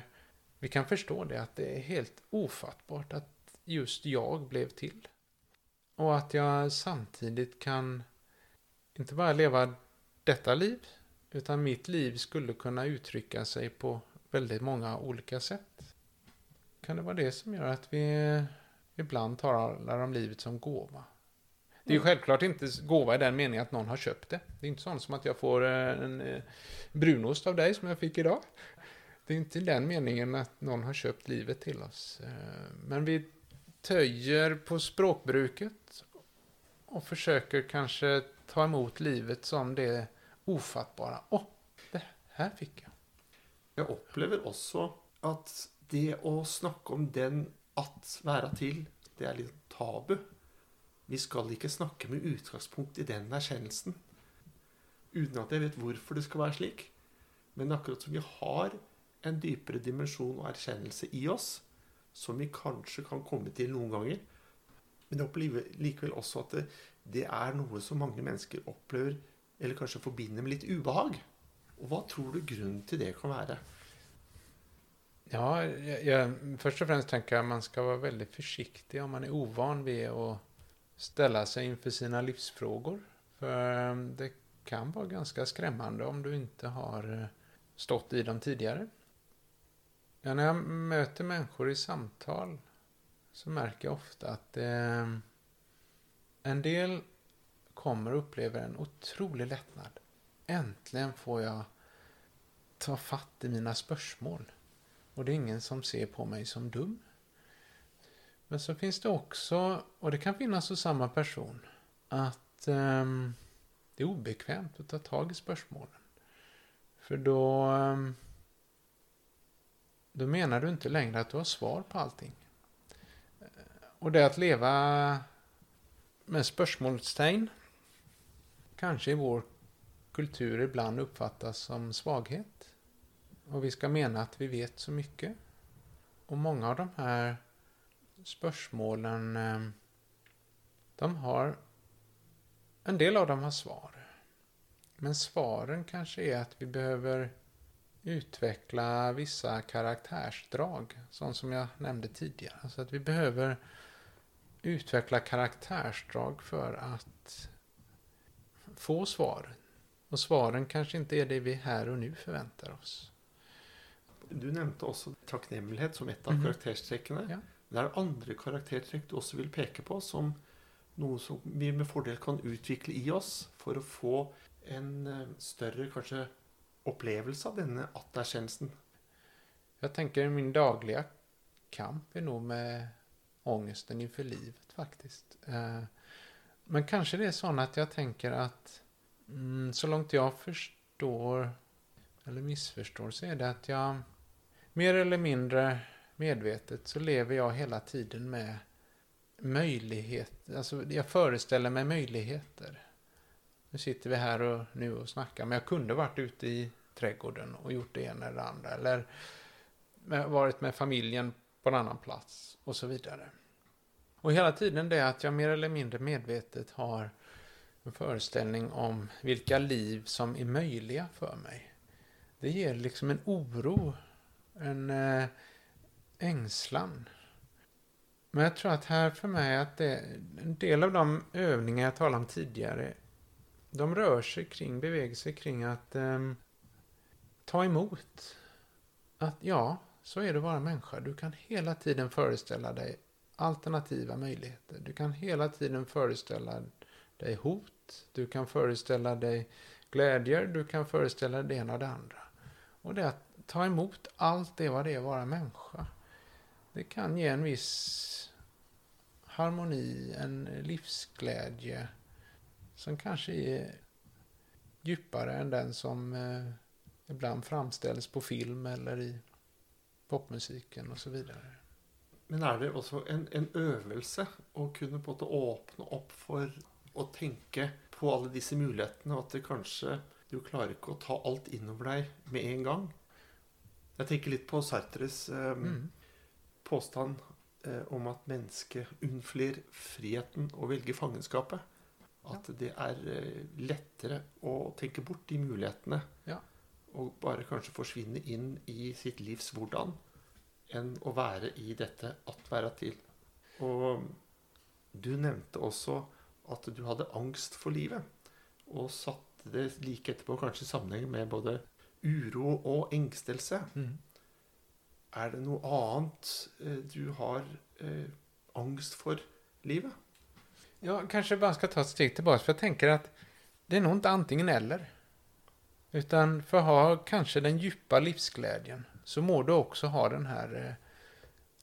vi 0.58 0.68
kan 0.68 0.86
förstå 0.86 1.24
det 1.24 1.42
att 1.42 1.56
det 1.56 1.76
är 1.76 1.80
helt 1.80 2.22
ofattbart 2.30 3.12
att 3.12 3.58
just 3.64 4.04
jag 4.06 4.48
blev 4.48 4.68
till. 4.68 5.08
Och 5.94 6.16
att 6.16 6.34
jag 6.34 6.72
samtidigt 6.72 7.58
kan 7.58 8.02
inte 8.94 9.14
bara 9.14 9.32
leva 9.32 9.74
detta 10.24 10.54
liv, 10.54 10.86
utan 11.30 11.62
mitt 11.62 11.88
liv 11.88 12.16
skulle 12.16 12.52
kunna 12.52 12.84
uttrycka 12.84 13.44
sig 13.44 13.68
på 13.68 14.00
väldigt 14.30 14.62
många 14.62 14.98
olika 14.98 15.40
sätt. 15.40 15.94
Kan 16.80 16.96
det 16.96 17.02
vara 17.02 17.14
det 17.14 17.32
som 17.32 17.54
gör 17.54 17.66
att 17.66 17.92
vi 17.92 18.44
ibland 19.00 19.38
talar 19.38 19.98
om 19.98 20.12
livet 20.12 20.40
som 20.40 20.58
gåva? 20.58 21.04
Det 21.84 21.92
är 21.92 21.94
ju 21.94 22.00
självklart 22.00 22.42
inte 22.42 22.66
gåva 22.82 23.14
i 23.14 23.18
den 23.18 23.36
meningen 23.36 23.62
att 23.62 23.72
någon 23.72 23.88
har 23.88 23.96
köpt 23.96 24.28
det. 24.28 24.40
Det 24.60 24.66
är 24.66 24.68
inte 24.68 24.82
sånt 24.82 25.02
som 25.02 25.14
att 25.14 25.24
jag 25.24 25.38
får 25.38 25.64
eh, 25.64 25.70
en 25.70 26.20
eh, 26.20 26.42
brunost 26.92 27.46
av 27.46 27.56
dig 27.56 27.74
som 27.74 27.88
jag 27.88 27.98
fick 27.98 28.18
idag. 28.18 28.42
Det 29.26 29.34
är 29.34 29.38
inte 29.38 29.58
i 29.58 29.62
den 29.62 29.86
meningen 29.86 30.34
att 30.34 30.60
någon 30.60 30.82
har 30.82 30.92
köpt 30.92 31.28
livet 31.28 31.60
till 31.60 31.82
oss. 31.82 32.20
Eh, 32.24 32.74
men 32.86 33.04
vi 33.04 33.30
töjer 33.80 34.54
på 34.54 34.78
språkbruket 34.78 36.04
och 36.86 37.04
försöker 37.04 37.68
kanske 37.68 38.22
ta 38.46 38.64
emot 38.64 39.00
livet 39.00 39.44
som 39.44 39.74
det 39.74 40.06
ofattbara. 40.44 41.20
Åh, 41.28 41.40
oh, 41.40 41.46
det 41.92 42.02
här 42.28 42.50
fick 42.50 42.82
jag. 42.82 42.90
Jag 43.74 43.90
upplever 43.90 44.46
också 44.46 44.94
att 45.20 45.68
det 45.78 46.24
att 46.24 46.48
snacka 46.48 46.92
om 46.92 47.12
den 47.12 47.52
att 47.80 48.20
vara 48.22 48.54
till, 48.54 48.84
det 49.18 49.24
är 49.24 49.36
lite 49.36 49.52
tabu. 49.68 50.16
Vi 51.06 51.18
ska 51.18 51.50
inte 51.50 51.68
snacka 51.68 52.08
med 52.08 52.22
utgångspunkt 52.22 52.98
i 52.98 53.02
den 53.02 53.32
erkännelsen. 53.32 53.94
Utan 55.12 55.42
att 55.42 55.52
jag 55.52 55.60
vet 55.60 55.78
varför 55.78 56.14
det 56.14 56.22
ska 56.22 56.38
vara 56.38 56.52
slik. 56.52 56.90
Men 57.54 57.72
akkurat 57.72 58.02
som 58.02 58.12
vi 58.12 58.20
har 58.24 58.70
en 59.22 59.40
djupare 59.40 59.78
dimension 59.78 60.38
och 60.38 60.48
erkännelse 60.48 61.06
i 61.10 61.28
oss, 61.28 61.62
som 62.12 62.38
vi 62.38 62.50
kanske 62.62 63.02
kan 63.02 63.24
komma 63.24 63.50
till 63.50 63.70
någon 63.70 63.88
gånger. 63.88 64.18
Men 65.08 65.18
jag 65.18 65.28
upplever 65.28 65.64
likväl 65.72 66.12
också 66.12 66.40
att 66.40 66.50
det, 66.50 66.66
det 67.02 67.24
är 67.24 67.54
något 67.54 67.82
som 67.82 67.98
många 67.98 68.22
människor 68.22 68.60
upplever, 68.66 69.16
eller 69.58 69.74
kanske 69.74 69.98
förbinder 69.98 70.42
med 70.42 70.50
lite 70.50 70.76
obehag. 70.76 71.24
Och 71.76 71.88
vad 71.88 72.08
tror 72.08 72.32
du 72.32 72.40
grunden 72.40 72.82
till 72.82 72.98
det 72.98 73.20
kan 73.20 73.30
vara? 73.30 73.56
Ja, 75.32 75.64
jag, 75.64 76.04
jag, 76.04 76.34
först 76.58 76.82
och 76.82 76.88
främst 76.88 77.08
tänker 77.08 77.36
jag 77.36 77.42
att 77.42 77.48
man 77.48 77.62
ska 77.62 77.82
vara 77.82 77.96
väldigt 77.96 78.36
försiktig 78.36 79.02
om 79.02 79.10
man 79.10 79.24
är 79.24 79.30
ovan 79.30 79.84
vid 79.84 80.08
att 80.08 80.38
ställa 80.96 81.46
sig 81.46 81.66
inför 81.66 81.90
sina 81.90 82.20
livsfrågor. 82.20 83.00
För 83.38 83.90
eh, 83.90 83.96
det 83.96 84.32
kan 84.64 84.92
vara 84.92 85.06
ganska 85.06 85.46
skrämmande 85.46 86.04
om 86.04 86.22
du 86.22 86.36
inte 86.36 86.68
har 86.68 87.20
eh, 87.20 87.26
stått 87.76 88.12
i 88.12 88.22
dem 88.22 88.40
tidigare. 88.40 88.86
Ja, 90.20 90.34
när 90.34 90.46
jag 90.46 90.56
möter 90.66 91.24
människor 91.24 91.70
i 91.70 91.76
samtal 91.76 92.58
så 93.32 93.50
märker 93.50 93.88
jag 93.88 93.94
ofta 93.94 94.28
att 94.30 94.56
eh, 94.56 95.08
en 96.42 96.62
del 96.62 97.00
kommer 97.74 98.12
och 98.12 98.18
upplever 98.18 98.60
en 98.60 98.76
otrolig 98.76 99.46
lättnad. 99.46 100.00
Äntligen 100.46 101.12
får 101.12 101.42
jag 101.42 101.62
ta 102.78 102.96
fatt 102.96 103.44
i 103.44 103.48
mina 103.48 103.74
spörsmål. 103.74 104.52
Och 105.14 105.24
det 105.24 105.32
är 105.32 105.34
ingen 105.34 105.60
som 105.60 105.82
ser 105.82 106.06
på 106.06 106.24
mig 106.24 106.46
som 106.46 106.70
dum. 106.70 106.98
Men 108.48 108.60
så 108.60 108.74
finns 108.74 109.00
det 109.00 109.08
också, 109.08 109.82
och 109.98 110.10
det 110.10 110.18
kan 110.18 110.34
finnas 110.34 110.68
hos 110.68 110.80
samma 110.80 111.08
person, 111.08 111.60
att 112.08 112.68
um, 112.68 113.34
det 113.94 114.02
är 114.02 114.06
obekvämt 114.06 114.80
att 114.80 114.88
ta 114.88 114.98
tag 114.98 115.30
i 115.30 115.34
spörsmålen. 115.34 116.00
För 116.98 117.16
då, 117.16 117.72
um, 117.72 118.16
då 120.12 120.26
menar 120.26 120.60
du 120.60 120.68
inte 120.68 120.88
längre 120.88 121.20
att 121.20 121.30
du 121.30 121.36
har 121.36 121.44
svar 121.44 121.82
på 121.88 121.98
allting. 121.98 122.32
Och 123.98 124.12
det 124.12 124.26
att 124.26 124.38
leva 124.38 125.18
med 126.24 126.46
spörsmålstegn 126.46 127.50
kanske 128.76 129.10
i 129.10 129.14
vår 129.14 129.42
kultur 130.12 130.60
ibland 130.60 131.00
uppfattas 131.00 131.58
som 131.58 131.92
svaghet. 131.92 132.59
Och 133.50 133.64
vi 133.64 133.70
ska 133.70 133.88
mena 133.88 134.22
att 134.22 134.40
vi 134.40 134.46
vet 134.46 134.78
så 134.78 134.92
mycket. 134.92 135.36
Och 136.26 136.38
många 136.38 136.68
av 136.68 136.76
de 136.76 136.90
här 136.96 137.36
spörsmålen, 138.24 139.36
eh, 139.36 139.60
de 140.96 141.16
har, 141.16 141.56
en 142.84 142.98
del 142.98 143.16
av 143.16 143.26
dem 143.26 143.42
har 143.42 143.50
svar. 143.50 143.90
Men 144.96 145.14
svaren 145.14 145.84
kanske 145.84 146.22
är 146.22 146.36
att 146.36 146.54
vi 146.58 146.66
behöver 146.66 147.30
utveckla 148.02 149.12
vissa 149.12 149.62
karaktärsdrag, 149.62 150.98
sånt 151.10 151.36
som 151.36 151.52
jag 151.52 151.66
nämnde 151.78 152.08
tidigare. 152.08 152.56
Alltså 152.62 152.82
att 152.82 152.92
vi 152.92 152.98
behöver 152.98 153.56
utveckla 154.62 155.20
karaktärsdrag 155.20 156.42
för 156.42 156.74
att 156.74 157.48
få 158.76 159.06
svar. 159.06 159.54
Och 160.08 160.20
svaren 160.20 160.66
kanske 160.66 160.96
inte 160.96 161.16
är 161.16 161.26
det 161.26 161.40
vi 161.40 161.54
här 161.54 161.88
och 161.88 161.98
nu 161.98 162.14
förväntar 162.14 162.70
oss. 162.70 163.12
Du 164.30 164.52
nämnde 164.52 164.86
också 164.86 165.14
tacknämlighet 165.26 165.94
som 165.94 166.08
ett 166.08 166.26
av 166.26 166.32
mm. 166.32 166.44
karaktärstrecken. 166.44 167.26
Ja. 167.30 167.38
Det 167.68 167.78
är 167.78 167.98
andra 167.98 168.34
karaktärstreck 168.34 169.02
du 169.08 169.16
också 169.16 169.36
vill 169.36 169.50
peka 169.50 169.82
på 169.82 170.00
som 170.00 170.34
något 170.94 171.22
som 171.22 171.40
vi 171.42 171.72
med 171.72 171.88
fördel 171.88 172.16
kan 172.16 172.40
utveckla 172.40 172.94
i 172.94 173.10
oss 173.10 173.48
för 173.56 173.76
att 173.76 173.84
få 173.84 174.34
en 174.64 175.06
eh, 175.06 175.28
större 175.38 175.90
kanske 175.90 176.26
upplevelse 176.84 177.48
av 177.48 177.56
denna 177.56 177.88
atterkänslan. 177.92 178.70
Jag 179.80 179.94
tänker 179.94 180.28
min 180.28 180.52
dagliga 180.52 181.04
kamp 181.70 182.16
är 182.16 182.20
nog 182.20 182.42
med 182.42 182.88
ångesten 183.42 184.00
inför 184.00 184.24
livet 184.24 184.72
faktiskt. 184.74 185.38
Eh, 185.46 185.82
men 186.64 186.86
kanske 186.86 187.16
det 187.16 187.26
är 187.26 187.30
så 187.30 187.60
att 187.60 187.76
jag 187.76 187.90
tänker 187.90 188.30
att 188.30 188.82
mm, 189.28 189.72
så 189.72 189.86
långt 189.86 190.12
jag 190.12 190.38
förstår 190.38 191.50
eller 192.24 192.42
missförstår 192.42 193.10
så 193.10 193.26
är 193.26 193.36
det 193.36 193.50
att 193.50 193.68
jag 193.68 194.02
mer 194.72 194.94
eller 194.94 195.18
mindre 195.18 195.78
medvetet 196.16 196.88
så 196.88 197.00
lever 197.00 197.36
jag 197.36 197.52
hela 197.52 197.80
tiden 197.80 198.30
med 198.30 198.58
möjlighet, 199.38 200.32
alltså 200.56 200.84
jag 200.84 201.08
föreställer 201.08 201.70
mig 201.70 201.84
möjligheter. 201.84 202.86
Nu 203.70 203.78
sitter 203.78 204.10
vi 204.10 204.16
här 204.16 204.42
och 204.42 204.64
nu 204.72 204.96
och 204.96 205.08
snackar, 205.08 205.44
men 205.44 205.56
jag 205.56 205.66
kunde 205.66 205.94
varit 205.94 206.18
ute 206.18 206.46
i 206.46 206.70
trädgården 206.94 207.54
och 207.54 207.72
gjort 207.72 207.94
det 207.94 208.02
ena 208.02 208.26
eller 208.26 208.36
det 208.36 208.48
andra. 208.48 208.70
Eller 208.70 209.06
varit 210.26 210.60
med 210.60 210.74
familjen 210.74 211.34
på 211.62 211.68
en 211.68 211.74
annan 211.74 211.98
plats 211.98 212.58
och 212.64 212.76
så 212.76 212.86
vidare. 212.86 213.30
Och 214.16 214.32
hela 214.32 214.52
tiden 214.52 214.88
det 214.88 215.08
att 215.08 215.24
jag 215.24 215.32
mer 215.32 215.48
eller 215.48 215.68
mindre 215.68 215.98
medvetet 215.98 216.70
har 216.70 217.10
en 217.82 217.92
föreställning 217.92 218.72
om 218.72 219.08
vilka 219.22 219.58
liv 219.58 220.02
som 220.04 220.36
är 220.36 220.44
möjliga 220.44 221.08
för 221.14 221.36
mig. 221.36 221.72
Det 222.38 222.50
ger 222.50 222.74
liksom 222.74 223.10
en 223.10 223.20
oro, 223.24 223.94
en 224.60 224.90
eh, 224.90 225.24
ängslan. 226.18 227.08
Men 228.30 228.44
jag 228.44 228.56
tror 228.56 228.72
att 228.72 228.84
här 228.84 229.10
för 229.10 229.28
mig 229.28 229.56
att 229.56 229.76
det, 229.76 229.96
en 230.38 230.54
del 230.54 230.82
av 230.82 230.92
de 230.92 231.24
övningar 231.32 231.84
jag 231.84 231.96
talade 231.96 232.16
om 232.16 232.26
tidigare, 232.26 232.94
de 233.70 233.94
rör 233.94 234.22
sig 234.22 234.44
kring, 234.44 234.80
beväger 234.80 235.14
sig 235.14 235.34
kring 235.34 235.64
att 235.64 235.94
eh, 235.94 236.32
ta 237.44 237.64
emot. 237.64 238.36
Att 239.18 239.36
ja, 239.40 239.76
så 240.02 240.20
är 240.20 240.32
det 240.32 240.38
att 240.38 240.42
vara 240.42 240.60
människa. 240.60 241.00
Du 241.00 241.14
kan 241.14 241.32
hela 241.32 241.74
tiden 241.74 242.10
föreställa 242.10 242.72
dig 242.72 242.98
alternativa 243.36 244.16
möjligheter. 244.16 244.78
Du 244.80 244.92
kan 244.92 245.12
hela 245.12 245.48
tiden 245.48 245.86
föreställa 245.86 246.62
dig 247.16 247.34
hot. 247.34 248.06
Du 248.12 248.26
kan 248.26 248.46
föreställa 248.46 249.14
dig 249.14 249.48
glädjer. 249.90 250.46
Du 250.46 250.64
kan 250.64 250.86
föreställa 250.86 251.42
dig 251.42 251.48
det 251.48 251.54
ena 251.54 251.72
och 251.72 251.78
det 251.78 251.88
andra. 251.88 252.22
Och 252.82 252.94
det 252.94 253.08
att 253.08 253.29
ta 253.50 253.66
emot 253.66 254.08
allt 254.16 254.56
det 254.56 254.68
vad 254.68 254.84
det 254.84 254.94
är 254.94 254.98
att 254.98 255.04
vara 255.04 255.26
människa. 255.26 255.86
Det 256.72 256.84
kan 256.84 257.18
ge 257.18 257.26
en 257.26 257.42
viss 257.42 258.32
harmoni, 259.24 260.14
en 260.18 260.44
livsglädje 260.44 261.88
som 262.74 262.96
kanske 262.96 263.32
är 263.32 263.74
djupare 264.80 265.32
än 265.32 265.50
den 265.50 265.74
som 265.74 266.12
eh, 266.12 266.52
ibland 267.14 267.44
framställs 267.44 268.06
på 268.06 268.20
film 268.20 268.66
eller 268.66 269.00
i 269.00 269.18
popmusiken 270.08 270.92
och 270.92 270.98
så 270.98 271.10
vidare. 271.10 271.54
Men 272.26 272.42
är 272.42 272.58
det 272.58 272.72
också 272.72 273.04
en, 273.08 273.28
en 273.32 273.48
övelse 273.54 274.26
att 274.54 274.74
kunna 274.74 274.98
både 274.98 275.24
öppna 275.24 275.84
upp 275.84 276.12
för 276.12 276.58
att 276.94 277.14
tänka 277.14 277.68
på 277.90 278.14
alla 278.14 278.28
dessa 278.28 278.56
möjligheter 278.56 279.12
och 279.12 279.18
att 279.18 279.30
det 279.30 279.40
kanske 279.40 279.98
du 280.28 280.40
klarar 280.40 280.68
inte 280.68 280.90
att 280.90 281.00
ta 281.00 281.22
allt 281.24 281.48
inom 281.48 281.78
dig 281.78 282.10
med 282.24 282.44
en 282.44 282.62
gång. 282.62 282.92
Jag 284.00 284.08
tänker 284.08 284.30
lite 284.30 284.44
på 284.44 284.62
Sartres 284.62 285.28
eh, 285.28 285.50
mm. 285.50 285.88
påstånd 286.62 287.16
eh, 287.62 287.82
om 287.88 288.06
att 288.06 288.26
människan 288.26 288.84
undflyr 289.00 289.62
friheten 289.70 290.50
och 290.54 290.70
väljer 290.70 290.94
fångenskapet. 290.94 291.60
Att 292.22 292.48
ja. 292.48 292.54
det 292.58 292.72
är 292.76 293.16
eh, 293.16 293.60
lättare 293.66 294.20
att 294.42 294.76
tänka 294.76 295.02
bort 295.02 295.20
de 295.26 295.38
möjligheterna 295.38 296.00
ja. 296.24 296.40
och 296.92 297.14
bara 297.20 297.42
kanske 297.42 297.72
försvinna 297.72 298.18
in 298.18 298.58
i 298.66 298.94
sitt 298.94 299.20
livs 299.20 299.54
hvordan 299.54 299.92
än 300.68 300.96
att 301.04 301.14
vara 301.14 301.48
i 301.48 301.74
detta 301.74 302.08
att 302.24 302.50
vara 302.50 302.70
till. 302.70 302.94
Och 303.58 304.00
du 304.92 305.16
nämnde 305.16 305.58
också 305.58 306.06
att 306.46 306.76
du 306.76 306.84
hade 306.84 307.06
angst 307.12 307.54
för 307.54 307.70
livet 307.70 308.02
och 308.64 308.90
satte 308.90 309.48
det 309.48 309.80
lika 309.80 310.12
etterpå 310.12 310.36
kanske 310.36 310.64
i 310.64 310.66
sammanhang 310.66 311.10
med 311.10 311.28
både 311.28 311.60
oro 312.02 312.52
och 312.52 312.94
ängstelse. 312.94 313.64
Mm. 313.74 313.98
Är 315.10 315.30
det 315.30 315.40
något 315.40 315.64
annat 315.64 316.48
eh, 316.60 316.72
du 316.72 317.08
har 317.08 317.42
eh, 317.78 318.04
angst 318.52 318.94
för 318.94 319.22
livet? 319.62 319.92
Jag 320.80 321.10
kanske 321.10 321.36
bara 321.36 321.54
ska 321.54 321.66
ta 321.66 321.80
ett 321.80 321.86
steg 321.86 322.14
tillbaka, 322.14 322.38
för 322.38 322.52
jag 322.52 322.58
tänker 322.58 322.88
att 322.88 323.10
det 323.66 323.76
är 323.76 323.80
nog 323.80 323.92
inte 323.92 324.10
antingen 324.10 324.48
eller. 324.48 324.90
Utan 325.92 326.42
för 326.42 326.58
att 326.58 326.64
ha 326.64 326.96
kanske 326.96 327.40
den 327.40 327.58
djupa 327.58 328.00
livsglädjen 328.00 328.84
så 329.04 329.22
må 329.22 329.42
du 329.42 329.52
också 329.52 329.86
ha 329.86 330.08
den 330.08 330.26
här 330.26 330.66
eh, 330.66 330.86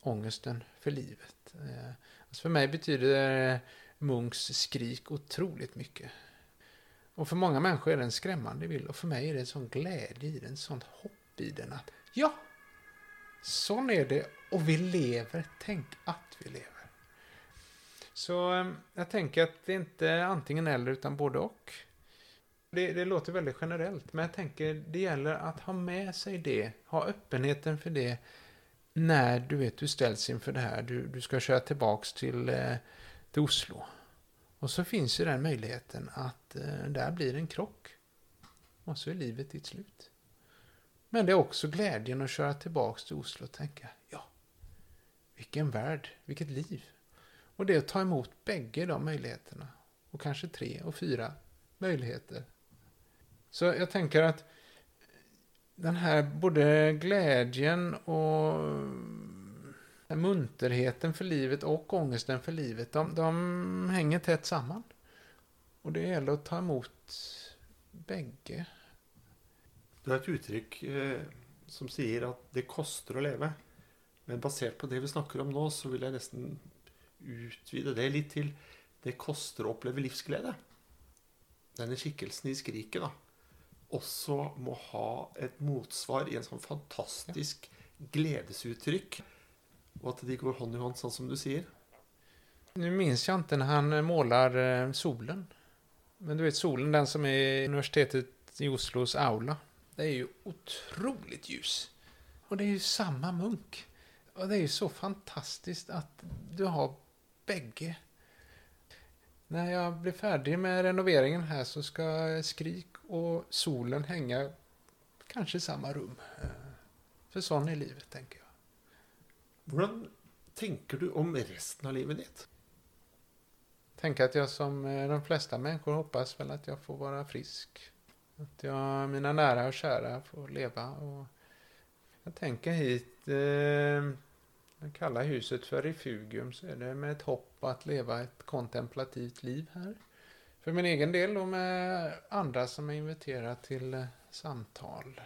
ångesten 0.01 0.63
för 0.79 0.91
livet. 0.91 1.53
Eh, 1.53 1.91
alltså 2.27 2.41
för 2.41 2.49
mig 2.49 2.67
betyder 2.67 3.53
eh, 3.53 3.59
Munks 3.97 4.39
skrik 4.39 5.11
otroligt 5.11 5.75
mycket. 5.75 6.11
Och 7.17 7.27
för 7.27 7.35
många 7.35 7.59
människor 7.59 7.93
är 7.93 7.97
det 7.97 8.03
en 8.03 8.11
skrämmande 8.11 8.67
bild 8.67 8.87
och 8.87 8.95
för 8.95 9.07
mig 9.07 9.29
är 9.29 9.33
det 9.33 9.39
en 9.39 9.45
sån 9.45 9.67
glädje 9.67 10.29
i 10.29 10.39
den, 10.39 10.57
sånt 10.57 10.83
hopp 10.83 11.41
i 11.41 11.51
den 11.51 11.73
att 11.73 11.91
ja, 12.13 12.33
sån 13.41 13.89
är 13.89 14.05
det 14.05 14.27
och 14.51 14.69
vi 14.69 14.77
lever, 14.77 15.43
tänk 15.59 15.85
att 16.03 16.37
vi 16.39 16.49
lever. 16.49 16.89
Så 18.13 18.51
ehm, 18.51 18.75
jag 18.93 19.09
tänker 19.09 19.43
att 19.43 19.65
det 19.65 19.71
är 19.71 19.75
inte 19.75 20.25
antingen 20.25 20.67
eller 20.67 20.91
utan 20.91 21.17
både 21.17 21.39
och. 21.39 21.73
Det, 22.69 22.93
det, 22.93 23.05
låter 23.05 23.31
väldigt 23.31 23.57
generellt, 23.61 24.13
men 24.13 24.23
jag 24.23 24.33
tänker 24.33 24.73
det 24.73 24.99
gäller 24.99 25.33
att 25.33 25.59
ha 25.59 25.73
med 25.73 26.15
sig 26.15 26.37
det, 26.37 26.71
ha 26.85 27.05
öppenheten 27.05 27.77
för 27.77 27.89
det 27.89 28.17
när 28.93 29.39
du 29.39 29.55
vet 29.55 29.77
du 29.77 29.87
ställs 29.87 30.29
inför 30.29 30.51
det 30.51 30.59
här. 30.59 30.81
Du, 30.81 31.07
du 31.07 31.21
ska 31.21 31.39
köra 31.39 31.59
tillbaks 31.59 32.13
till, 32.13 32.49
eh, 32.49 32.75
till 33.31 33.41
Oslo. 33.41 33.85
Och 34.59 34.71
så 34.71 34.83
finns 34.83 35.19
ju 35.19 35.25
den 35.25 35.41
möjligheten 35.41 36.09
att 36.13 36.55
eh, 36.55 36.83
där 36.87 37.11
blir 37.11 37.35
en 37.35 37.47
krock. 37.47 37.89
Och 38.83 38.97
så 38.97 39.09
är 39.09 39.13
livet 39.13 39.51
ditt 39.51 39.65
slut. 39.65 40.09
Men 41.09 41.25
det 41.25 41.31
är 41.31 41.35
också 41.35 41.67
glädjen 41.67 42.21
att 42.21 42.29
köra 42.29 42.53
tillbaks 42.53 43.05
till 43.05 43.15
Oslo 43.15 43.45
och 43.45 43.51
tänka, 43.51 43.89
ja, 44.09 44.29
vilken 45.35 45.71
värld, 45.71 46.09
vilket 46.25 46.49
liv. 46.49 46.85
Och 47.55 47.65
det 47.65 47.73
är 47.73 47.77
att 47.77 47.87
ta 47.87 48.01
emot 48.01 48.29
bägge 48.45 48.85
de 48.85 49.05
möjligheterna. 49.05 49.67
Och 50.11 50.21
kanske 50.21 50.47
tre 50.47 50.81
och 50.81 50.95
fyra 50.95 51.33
möjligheter. 51.77 52.43
Så 53.49 53.65
jag 53.65 53.91
tänker 53.91 54.23
att 54.23 54.43
den 55.75 55.95
här 55.95 56.23
både 56.23 56.93
glädjen 56.93 57.93
och 57.95 58.53
munterheten 60.15 61.13
för 61.13 61.25
livet 61.25 61.63
och 61.63 61.93
ångesten 61.93 62.41
för 62.41 62.51
livet, 62.51 62.91
de, 62.91 63.15
de 63.15 63.89
hänger 63.89 64.19
tätt 64.19 64.45
samman. 64.45 64.83
Och 65.81 65.91
det 65.91 66.01
gäller 66.01 66.31
att 66.31 66.45
ta 66.45 66.57
emot 66.57 67.13
bägge. 67.91 68.65
Du 70.03 70.11
har 70.11 70.17
ett 70.17 70.29
uttryck 70.29 70.83
eh, 70.83 71.21
som 71.67 71.89
säger 71.89 72.21
att 72.29 72.47
det 72.51 72.61
kostar 72.61 73.15
att 73.15 73.23
leva. 73.23 73.53
Men 74.25 74.39
baserat 74.39 74.77
på 74.77 74.87
det 74.87 74.99
vi 74.99 75.07
snackar 75.07 75.39
om 75.39 75.49
nu 75.49 75.69
så 75.69 75.89
vill 75.89 76.01
jag 76.01 76.13
nästan 76.13 76.59
utvida 77.19 77.93
det 77.93 78.09
lite 78.09 78.29
till 78.29 78.53
det 79.03 79.11
kostar 79.11 79.63
att 79.63 79.75
uppleva 79.75 79.99
livsglädje. 79.99 80.53
Denne 81.77 81.95
skikkelsen 81.95 82.51
i 82.51 82.55
skriket 82.55 83.01
da, 83.01 83.11
også 83.93 84.37
må 84.57 84.73
ha 84.89 85.31
ett 85.35 85.59
motsvar 85.59 86.27
i 86.27 86.35
en 86.35 86.43
sånn 86.43 86.59
fantastisk 86.59 87.69
gledesuttrykk. 88.11 89.21
Och 90.01 90.09
att 90.09 90.21
de 90.21 90.35
går 90.35 90.53
hand 90.53 90.75
i 90.75 90.77
hand, 90.77 90.97
sånn 90.97 91.11
som 91.11 91.27
du 91.27 91.37
säger. 91.37 91.65
Nu 92.73 92.91
minns 92.91 93.27
jag 93.27 93.35
inte 93.35 93.57
när 93.57 93.65
han 93.65 93.93
eh, 93.93 94.01
målar 94.01 94.55
eh, 94.55 94.91
solen. 94.91 95.47
Men 96.17 96.37
du 96.37 96.43
vet 96.43 96.55
solen, 96.55 96.91
den 96.91 97.07
som 97.07 97.25
är 97.25 97.65
universitetet 97.65 98.61
i 98.61 98.67
Oslos 98.67 99.15
aula. 99.15 99.57
Det 99.95 100.03
är 100.03 100.09
ju 100.09 100.27
otroligt 100.43 101.49
ljus. 101.49 101.91
Och 102.47 102.57
det 102.57 102.63
är 102.63 102.67
ju 102.67 102.79
samma 102.79 103.31
munk. 103.31 103.87
Och 104.33 104.47
det 104.47 104.55
är 104.55 104.59
ju 104.59 104.67
så 104.67 104.89
fantastiskt 104.89 105.89
att 105.89 106.23
du 106.51 106.65
har 106.65 106.93
bägge. 107.45 107.95
När 109.47 109.71
jag 109.71 109.93
blir 109.97 110.11
färdig 110.11 110.59
med 110.59 110.83
renoveringen 110.83 111.43
här 111.43 111.63
så 111.63 111.83
ska 111.83 112.03
Skrik 112.43 112.87
och 113.07 113.45
solen 113.49 114.03
hänga 114.03 114.51
kanske 115.27 115.57
i 115.57 115.61
samma 115.61 115.93
rum. 115.93 116.15
Eh, 116.41 116.49
för 117.29 117.41
sån 117.41 117.69
är 117.69 117.75
livet, 117.75 118.09
tänker 118.09 118.39
jag. 118.39 118.46
Hur 119.71 120.09
tänker 120.53 120.97
du 120.97 121.11
om 121.11 121.35
resten 121.35 121.87
av 121.87 121.93
livet 121.93 122.17
ditt? 122.17 122.47
Tänker 123.95 124.25
att 124.25 124.35
jag 124.35 124.49
som 124.49 124.85
eh, 124.85 125.09
de 125.09 125.23
flesta 125.23 125.57
människor 125.57 125.93
hoppas 125.93 126.39
väl 126.39 126.51
att 126.51 126.67
jag 126.67 126.79
får 126.79 126.97
vara 126.97 127.25
frisk. 127.25 127.91
Att 128.35 128.63
jag, 128.63 129.09
mina 129.09 129.33
nära 129.33 129.67
och 129.67 129.73
kära 129.73 130.21
får 130.21 130.47
leva. 130.47 130.89
Och 130.89 131.25
jag 132.23 132.35
tänker 132.35 132.71
hit 132.71 133.27
eh, 133.27 134.13
det 134.79 134.91
kalla 134.93 135.23
huset 135.23 135.65
för 135.65 135.81
refugium 135.81 136.53
så 136.53 136.67
är 136.67 136.75
det 136.75 136.95
med 136.95 137.11
ett 137.11 137.21
hopp 137.21 137.63
att 137.63 137.85
leva 137.85 138.21
ett 138.21 138.43
kontemplativt 138.43 139.43
liv 139.43 139.69
här. 139.73 139.95
För 140.61 140.71
min 140.71 140.85
egen 140.85 141.11
del 141.11 141.37
och 141.37 141.47
med 141.47 142.13
andra 142.29 142.67
som 142.67 142.89
är 142.89 142.93
inviterade 142.93 143.55
till 143.55 143.93
eh, 143.93 144.05
samtal. 144.29 145.21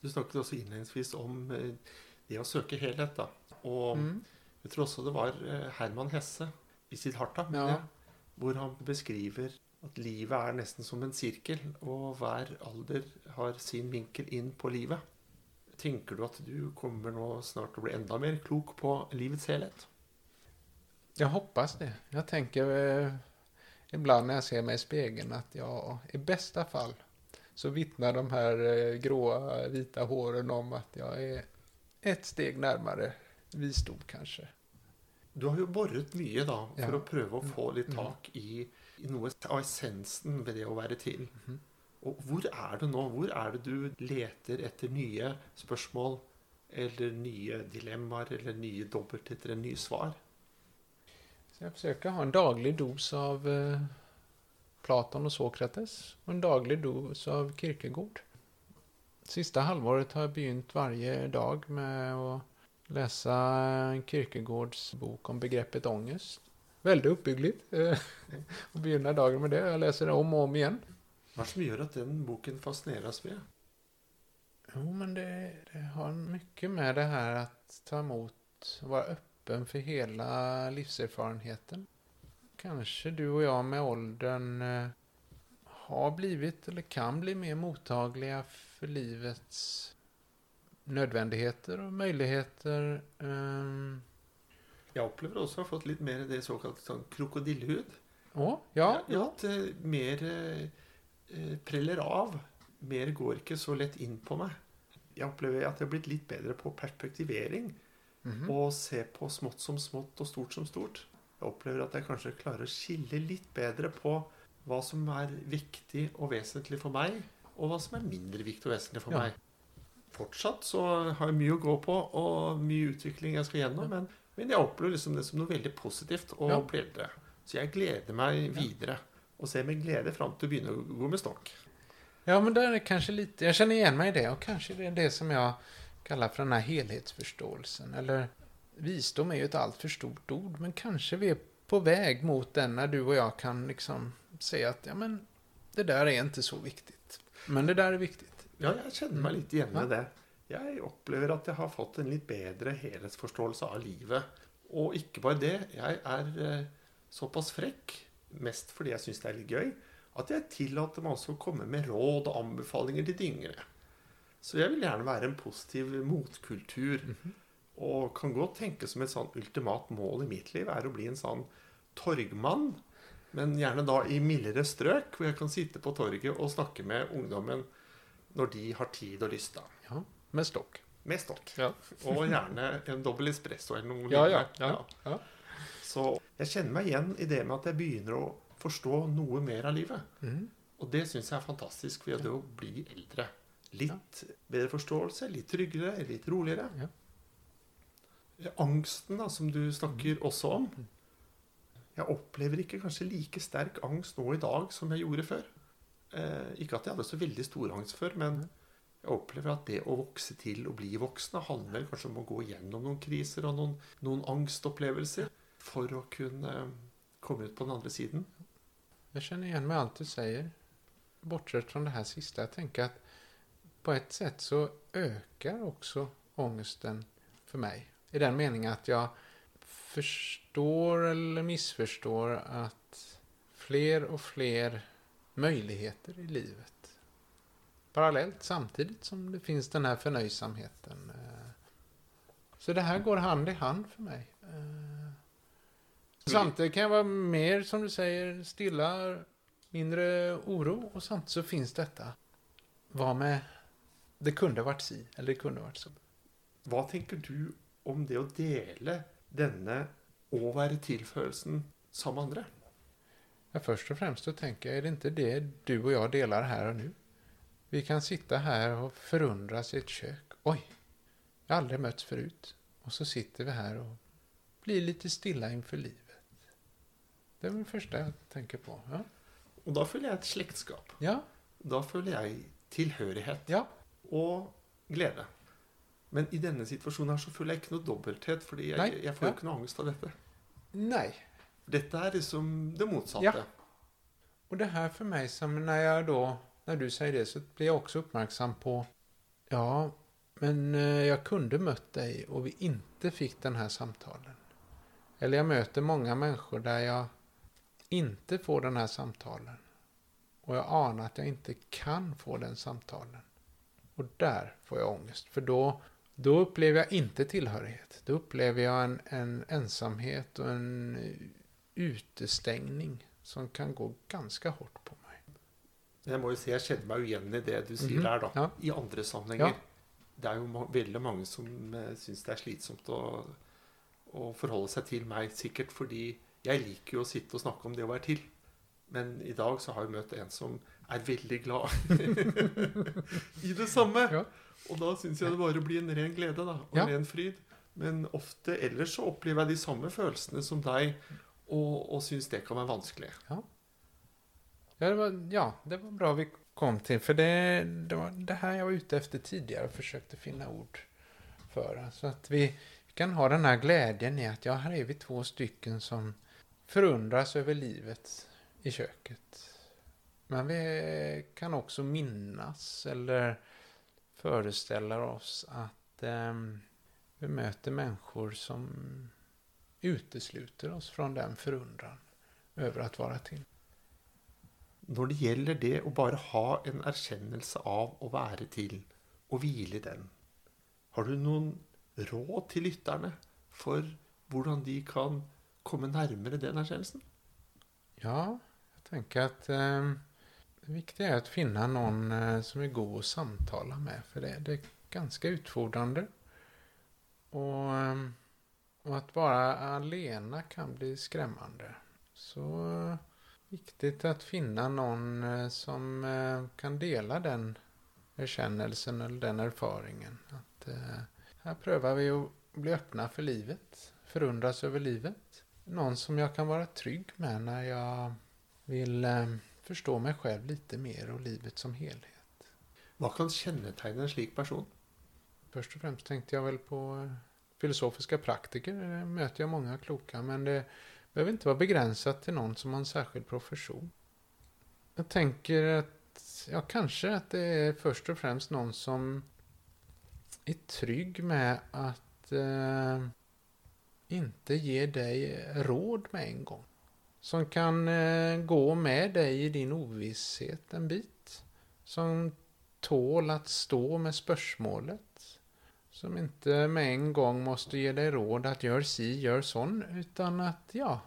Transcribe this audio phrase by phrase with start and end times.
[0.00, 1.74] Du snackade också inledningsvis om eh,
[2.26, 3.18] det att söka helhet.
[3.62, 4.24] Och mm.
[4.62, 6.48] jag tror också det var eh, Herman Hesse
[6.88, 7.82] i sitt harta, ja.
[8.34, 13.90] hvor han beskriver att livet är nästan som en cirkel, och varje ålder har sin
[13.90, 14.98] vinkel in på livet.
[15.76, 19.86] Tänker du att du kommer nog snart att bli ända mer klok på livets helhet?
[21.14, 21.92] Jag hoppas det.
[22.08, 23.14] Jag tänker eh,
[23.90, 26.94] ibland när jag ser mig i spegeln att jag i bästa fall
[27.54, 31.44] så vittnar de här eh, gråa vita håren om att jag är
[32.00, 33.12] ett steg närmare
[33.54, 34.48] visdom kanske.
[35.32, 36.96] Du har ju borrat mycket då för ja.
[36.96, 38.04] att pröva att få lite mm.
[38.04, 41.28] tak i, i något av essensen med det att vara till.
[41.46, 41.60] Mm.
[42.00, 42.92] Och var är du nu?
[42.92, 46.18] Var är det du letar efter nya spörsmål
[46.70, 50.12] eller nya dilemman eller nya dobbelt efter en ny svar?
[51.52, 53.82] Så jag försöker ha en daglig dos av eh,
[54.82, 58.20] Platon och Sokrates och en daglig dos av Kierkegaard.
[59.22, 62.42] Sista halvåret har jag begynt varje dag med att
[62.88, 66.40] läsa Kierkegaards bok om begreppet ångest.
[66.82, 67.98] Väldigt uppbyggligt eh,
[68.72, 69.70] att begynna dagen med det.
[69.70, 70.78] Jag läser det om och om igen.
[71.34, 73.40] Vad som gör att den boken fascineras med?
[74.74, 79.78] Jo, men det, det har mycket med det här att ta emot, vara öppen för
[79.78, 81.86] hela livserfarenheten.
[82.56, 84.88] Kanske du och jag med åldern eh,
[85.64, 89.94] har blivit eller kan bli mer mottagliga för livets
[90.88, 93.02] nödvändigheter och möjligheter.
[93.18, 94.02] Um...
[94.92, 97.84] Jag upplever också att jag fått lite mer det så kallade krokodillhud.
[98.34, 99.22] Oh, ja, ja.
[99.24, 100.22] Att, eh, mer
[101.28, 102.38] eh, preller av.
[102.78, 104.50] Mer går inte så lätt in på mig.
[105.14, 107.74] Jag upplever att jag har blivit lite bättre på perspektivering.
[108.24, 108.50] Mm.
[108.50, 111.06] Och se på smått som smått och stort som stort.
[111.38, 114.30] Jag upplever att jag kanske klarar att skilja lite bättre på
[114.64, 118.72] vad som är viktigt och väsentligt för mig och vad som är mindre viktigt och
[118.72, 119.18] väsentligt för ja.
[119.18, 119.32] mig.
[120.18, 123.78] Fortsatt så har jag mycket att gå på och mycket utveckling jag ska igenom.
[123.82, 123.88] Ja.
[123.88, 126.66] Men, men jag upplever liksom det som något väldigt positivt att ja.
[126.70, 127.10] bli äldre.
[127.44, 128.98] Så jag gläder mig vidare
[129.36, 131.54] och ser med glädje fram till att börja gå med stock.
[132.24, 134.86] Ja, men där är kanske lite, jag känner igen mig i det och kanske det
[134.86, 135.52] är det som jag
[136.02, 137.94] kallar för den här helhetsförståelsen.
[137.94, 138.28] Eller
[138.74, 142.76] visdom är ju ett alltför stort ord, men kanske vi är på väg mot den
[142.76, 145.26] när du och jag kan liksom säga att ja, men
[145.74, 147.20] det där är inte så viktigt.
[147.46, 148.37] Men det där är viktigt.
[148.58, 149.80] Ja, jeg kjenner meg litt igjen Ja.
[149.80, 150.04] med det.
[150.48, 154.24] Jeg opplever at jeg har fått en litt bedre helhetsforståelse av livet.
[154.70, 156.64] Og ikke bare det, jeg er eh,
[157.10, 157.94] såpass frekk,
[158.40, 159.70] mest fordi jeg syns det er litt gøy,
[160.18, 163.66] at jeg tillater meg også å komme med råd og anbefalinger til de yngre.
[164.40, 167.04] Så jeg vil gjerne være en positiv motkultur.
[167.78, 171.06] Og kan godt tenke som et sånn ultimat mål i mitt liv er å bli
[171.06, 171.44] en sånn
[171.94, 172.72] torgmann.
[173.36, 177.12] Men gjerne da i mildere strøk, hvor jeg kan sitte på torget og snakke med
[177.14, 177.62] ungdommen
[178.38, 179.58] når de har tid og lyst.
[179.58, 179.64] da.
[179.88, 180.02] Ja,
[180.38, 180.80] med stock.
[181.08, 181.52] Med stokk.
[181.58, 181.72] Ja.
[182.10, 184.46] Og gjerne en dobbel espresso eller noe lignende.
[184.60, 184.72] ja.
[185.04, 185.18] ja.
[185.88, 186.04] Så
[186.36, 188.24] jeg kjenner meg igjen i det med at jeg begynner å
[188.60, 190.18] forstå noe mer av livet.
[190.20, 190.44] Mm.
[190.78, 193.24] Og det syns jeg er fantastisk ved å bli eldre.
[193.78, 196.68] Litt bedre forståelse, litt tryggere, litt roligere.
[196.78, 198.52] Ja.
[198.62, 200.68] Angsten da, som du snakker også om.
[201.98, 205.48] Jeg opplever ikke kanskje like sterk angst nå i dag som jeg gjorde før.
[206.12, 208.40] Eh, ikke at jeg hadde så veldig stor angst før, men
[209.02, 212.42] jeg opplever at det å vokse til og bli voksen handler kanskje om å gå
[212.48, 213.74] gjennom noen kriser og noen,
[214.06, 215.28] noen angstopplevelser
[215.62, 216.76] for å kunne eh,
[217.20, 218.24] komme ut på den andre siden.
[219.12, 220.50] Jag känner igen mig allt du säger.
[221.20, 222.40] Bortsett från det här sista.
[222.42, 223.00] Jag tänker att
[223.82, 227.04] på ett sätt så ökar också ångesten
[227.44, 227.90] för mig.
[228.10, 229.08] I den meningen att jag
[229.60, 233.18] förstår eller missförstår att
[233.52, 234.82] fler och fler
[235.38, 236.72] möjligheter i livet
[237.92, 241.10] parallellt samtidigt som det finns den här förnöjsamheten.
[241.10, 241.50] eh.
[242.58, 244.30] Så det här går hand i hand för mig.
[244.42, 245.10] Eh,
[246.26, 249.18] Samtidigt kan jag vara mer, som du säger, stilla,
[249.70, 252.12] mindre oro och samtidigt så finns detta.
[252.88, 253.38] Vad med
[254.18, 255.90] det kunde varit si eller det kunde varit så.
[256.64, 259.86] Hva tenker du om det dele denne
[260.30, 262.44] å være til-følelsen sammen med andre?
[263.52, 266.42] Ja, först och främst så tänker jag, är det inte det du och jag delar
[266.42, 266.90] här och nu?
[267.68, 270.32] Vi kan sitta här och förundras i ett kök.
[270.42, 270.62] Oj,
[271.46, 272.54] jag har aldrig mötts förut.
[272.82, 273.96] Och så sitter vi här och
[274.64, 276.12] blir lite stilla inför livet.
[277.40, 278.80] Det är väl det första jag tänker på.
[278.90, 279.04] Ja,
[279.66, 280.92] Og da føler jeg et slektskap.
[281.00, 281.18] ja,
[281.58, 282.36] Da føler jeg
[282.70, 283.66] tilhørighet ja.
[284.10, 284.52] og
[284.88, 285.24] glede.
[286.10, 289.14] Men i denne situasjonen her så føler jeg ikke noe dobbelthet, fordi jeg, Nei, jeg
[289.16, 289.34] får jo ja.
[289.36, 290.12] ikke noe angst av dette.
[290.72, 291.12] nej.
[291.70, 293.24] Detta är det som det motsatta.
[293.24, 293.34] Ja.
[294.48, 297.66] Och det här för mig, som när jag då, när du säger det, så blir
[297.66, 298.86] jag också uppmärksam på,
[299.48, 299.90] ja,
[300.34, 304.32] men eh, jag kunde mött dig och vi inte fick den här samtalen.
[305.18, 307.04] Eller jag möter många människor där jag
[307.88, 309.56] inte får den här samtalen.
[310.40, 313.20] Och jag anar att jag inte kan få den samtalen.
[313.94, 315.28] Och där får jag ångest.
[315.28, 315.80] För då,
[316.14, 318.02] då upplever jag inte tillhörighet.
[318.04, 320.98] Då upplever jag en, en ensamhet och en
[321.78, 325.18] utestängning som kan gå ganska hårt på mig.
[326.08, 328.22] Jeg må jo si jeg kjenner meg jo igjen i det du sier Mhm, der,
[328.22, 328.30] da.
[328.34, 328.46] ja.
[328.64, 329.52] I andre sammenhenger.
[329.52, 329.64] Ja.
[330.18, 333.00] Det er jo ma veldig mange som uh, syns det er slitsomt å,
[334.18, 336.06] å forholde seg til meg, sikkert fordi
[336.46, 338.24] jeg liker jo å sitte og snakke om det å være til.
[338.90, 340.56] Men i dag så har jeg møtt en som
[340.88, 341.68] er veldig glad
[343.44, 344.06] i det samme.
[344.12, 344.24] Ja.
[344.72, 347.36] Og da syns jeg det bare blir en ren glede da, og en ren fryd.
[347.78, 350.96] Men ofte ellers så opplever jeg de samme følelsene som deg,
[351.48, 353.10] og, og syns det kan være vanskelig.
[353.28, 353.40] Ja,
[354.78, 357.00] det var, ja, det var bra vi kom till.
[357.00, 360.78] För det, det var det här jag var ute efter tidigare och försökte finna ord
[361.50, 361.90] för.
[361.92, 362.46] Så att vi,
[362.86, 366.14] vi kan ha den här glädjen i att ja, här är vi två stycken som
[366.66, 368.28] förundras över livet
[368.62, 369.54] i köket.
[370.26, 373.40] Men vi kan också minnas eller
[374.16, 376.34] föreställa oss att eh,
[377.18, 378.70] vi möter människor som
[379.80, 381.98] utesluter oss från den förundran
[382.56, 383.44] över att vara till.
[384.80, 388.80] Når det gjelder det å bare ha en erkjennelse av å være til,
[389.28, 390.06] og hvile i den,
[390.96, 391.50] har du noen
[392.08, 393.12] råd til lytterne
[393.52, 393.84] for
[394.32, 395.22] hvordan de kan
[395.62, 397.02] komme nærmere den erkjennelsen?
[398.00, 398.38] Ja,
[398.74, 399.92] jag tänker att eh,
[400.60, 404.02] det viktiga är att finna någon eh, som är god att samtala med.
[404.04, 406.06] För det, det är ganska utfordrande.
[407.30, 408.07] Och, eh, och
[408.98, 411.74] att vara alena kan bli skrämmande.
[412.12, 412.98] Så
[413.48, 417.58] viktigt att finna någon eh, som eh, kan dela den
[418.16, 420.18] erkännelsen eller den erfaringen.
[420.28, 421.00] Att eh,
[421.42, 423.92] här prövar vi att bli öppna för livet.
[424.04, 425.44] Förundras över livet.
[425.64, 428.14] Någon som jag kan vara trygg med när jag
[428.64, 429.06] vill
[429.62, 432.04] förstå mig själv lite mer och livet som helhet.
[432.96, 434.66] Hva kan kjennetegne en slik person?
[435.50, 437.10] Först och främst tänkte jag väl på
[437.58, 438.74] filosofiska praktiker.
[438.74, 440.22] Eh, möter jag många kloka.
[440.22, 440.64] Men det
[441.12, 443.90] behöver inte vara begränsat till någon som har en särskild profession.
[444.94, 449.24] Jag tänker att, ja kanske att det är först och främst någon som
[450.44, 453.06] är trygg med att eh,
[454.08, 456.64] inte ge dig råd med en gång.
[457.20, 461.44] Som kan eh, gå med dig i din ovisshet en bit.
[461.84, 462.32] Som
[462.80, 465.37] tål att stå med spörsmålet.
[465.98, 470.40] Som inte med en gång måste ge dig råd att gör si, gör sån, utan
[470.40, 471.00] att ja,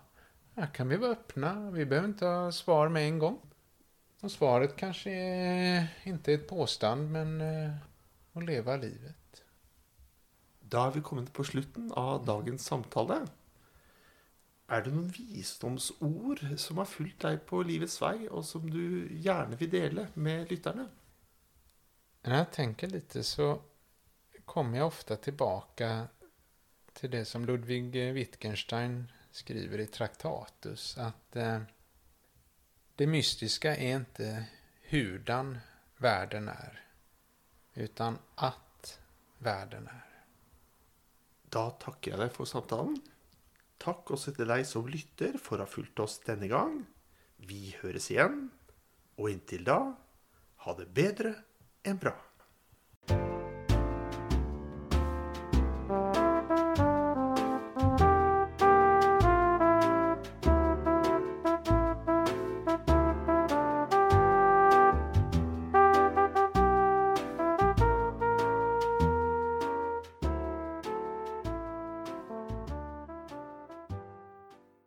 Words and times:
här 0.56 0.68
kan 0.68 0.90
vi 0.90 0.98
vara 0.98 1.12
öppna. 1.12 1.72
Vi 1.72 1.86
behöver 1.86 2.08
inte 2.08 2.26
ha 2.26 2.52
svar 2.52 2.90
med 2.90 3.04
en 3.04 3.20
gång. 3.20 3.40
Och 4.22 4.32
svaret 4.32 4.76
kanske 4.76 5.12
är, 5.12 5.88
inte 6.04 6.32
är 6.32 6.36
ett 6.36 6.48
påstand, 6.48 7.12
men 7.12 7.42
eh, 7.42 7.72
att 8.34 8.44
leva 8.44 8.76
livet. 8.76 9.44
Da 10.60 10.88
er 10.88 10.92
vi 10.92 11.02
kommet 11.02 11.34
på 11.34 11.44
slutten 11.44 11.92
av 11.92 12.26
dagens 12.26 12.66
samtale. 12.66 13.22
Er 14.68 14.84
det 14.84 14.92
noen 14.92 15.16
visdomsord 15.16 16.44
som 16.58 16.84
har 16.84 16.86
fulgt 16.86 17.24
deg 17.24 17.46
på 17.48 17.64
livets 17.64 18.02
vei, 18.02 18.28
og 18.28 18.44
som 18.44 18.68
du 18.68 19.08
gjerne 19.24 19.56
vil 19.56 19.72
dele 19.72 20.08
med 20.14 20.52
lytterne? 20.52 20.88
När 22.24 22.38
jag 22.38 22.52
tänker 22.52 22.88
lite 22.88 23.24
så 23.24 23.62
kommer 24.52 24.78
jag 24.78 24.88
ofta 24.88 25.16
tillbaka 25.16 26.08
till 26.94 27.12
det 27.12 27.26
som 27.26 27.46
Ludwig 27.46 28.14
Wittgenstein 28.14 29.12
skriver 29.32 29.80
i 29.80 29.88
Traktatus. 29.88 30.98
Att 30.98 31.36
eh, 31.36 31.62
det 32.96 33.08
mystiska 33.08 33.76
är 33.76 33.96
inte 33.96 34.46
hurdan 34.82 35.60
världen 35.98 36.48
är. 36.48 36.84
Utan 37.74 38.18
att 38.36 39.00
världen 39.38 39.88
är. 39.88 40.24
Da 41.44 41.70
takker 41.70 42.12
jeg 42.12 42.20
deg 42.20 42.36
for 42.36 42.48
samtalen. 42.48 42.98
Takk 43.80 44.12
også 44.12 44.34
til 44.36 44.52
deg 44.52 44.66
som 44.68 44.92
lytter 44.92 45.40
for 45.40 45.60
å 45.60 45.64
ha 45.64 45.72
fulgt 45.72 46.04
oss 46.04 46.18
denne 46.28 46.52
gang. 46.52 46.82
Vi 47.40 47.72
høres 47.80 48.12
igjen, 48.12 48.50
og 49.16 49.32
inntil 49.32 49.64
da, 49.64 49.80
ha 50.68 50.76
det 50.76 50.92
bedre 50.92 51.38
enn 51.88 52.04
bra. 52.04 52.18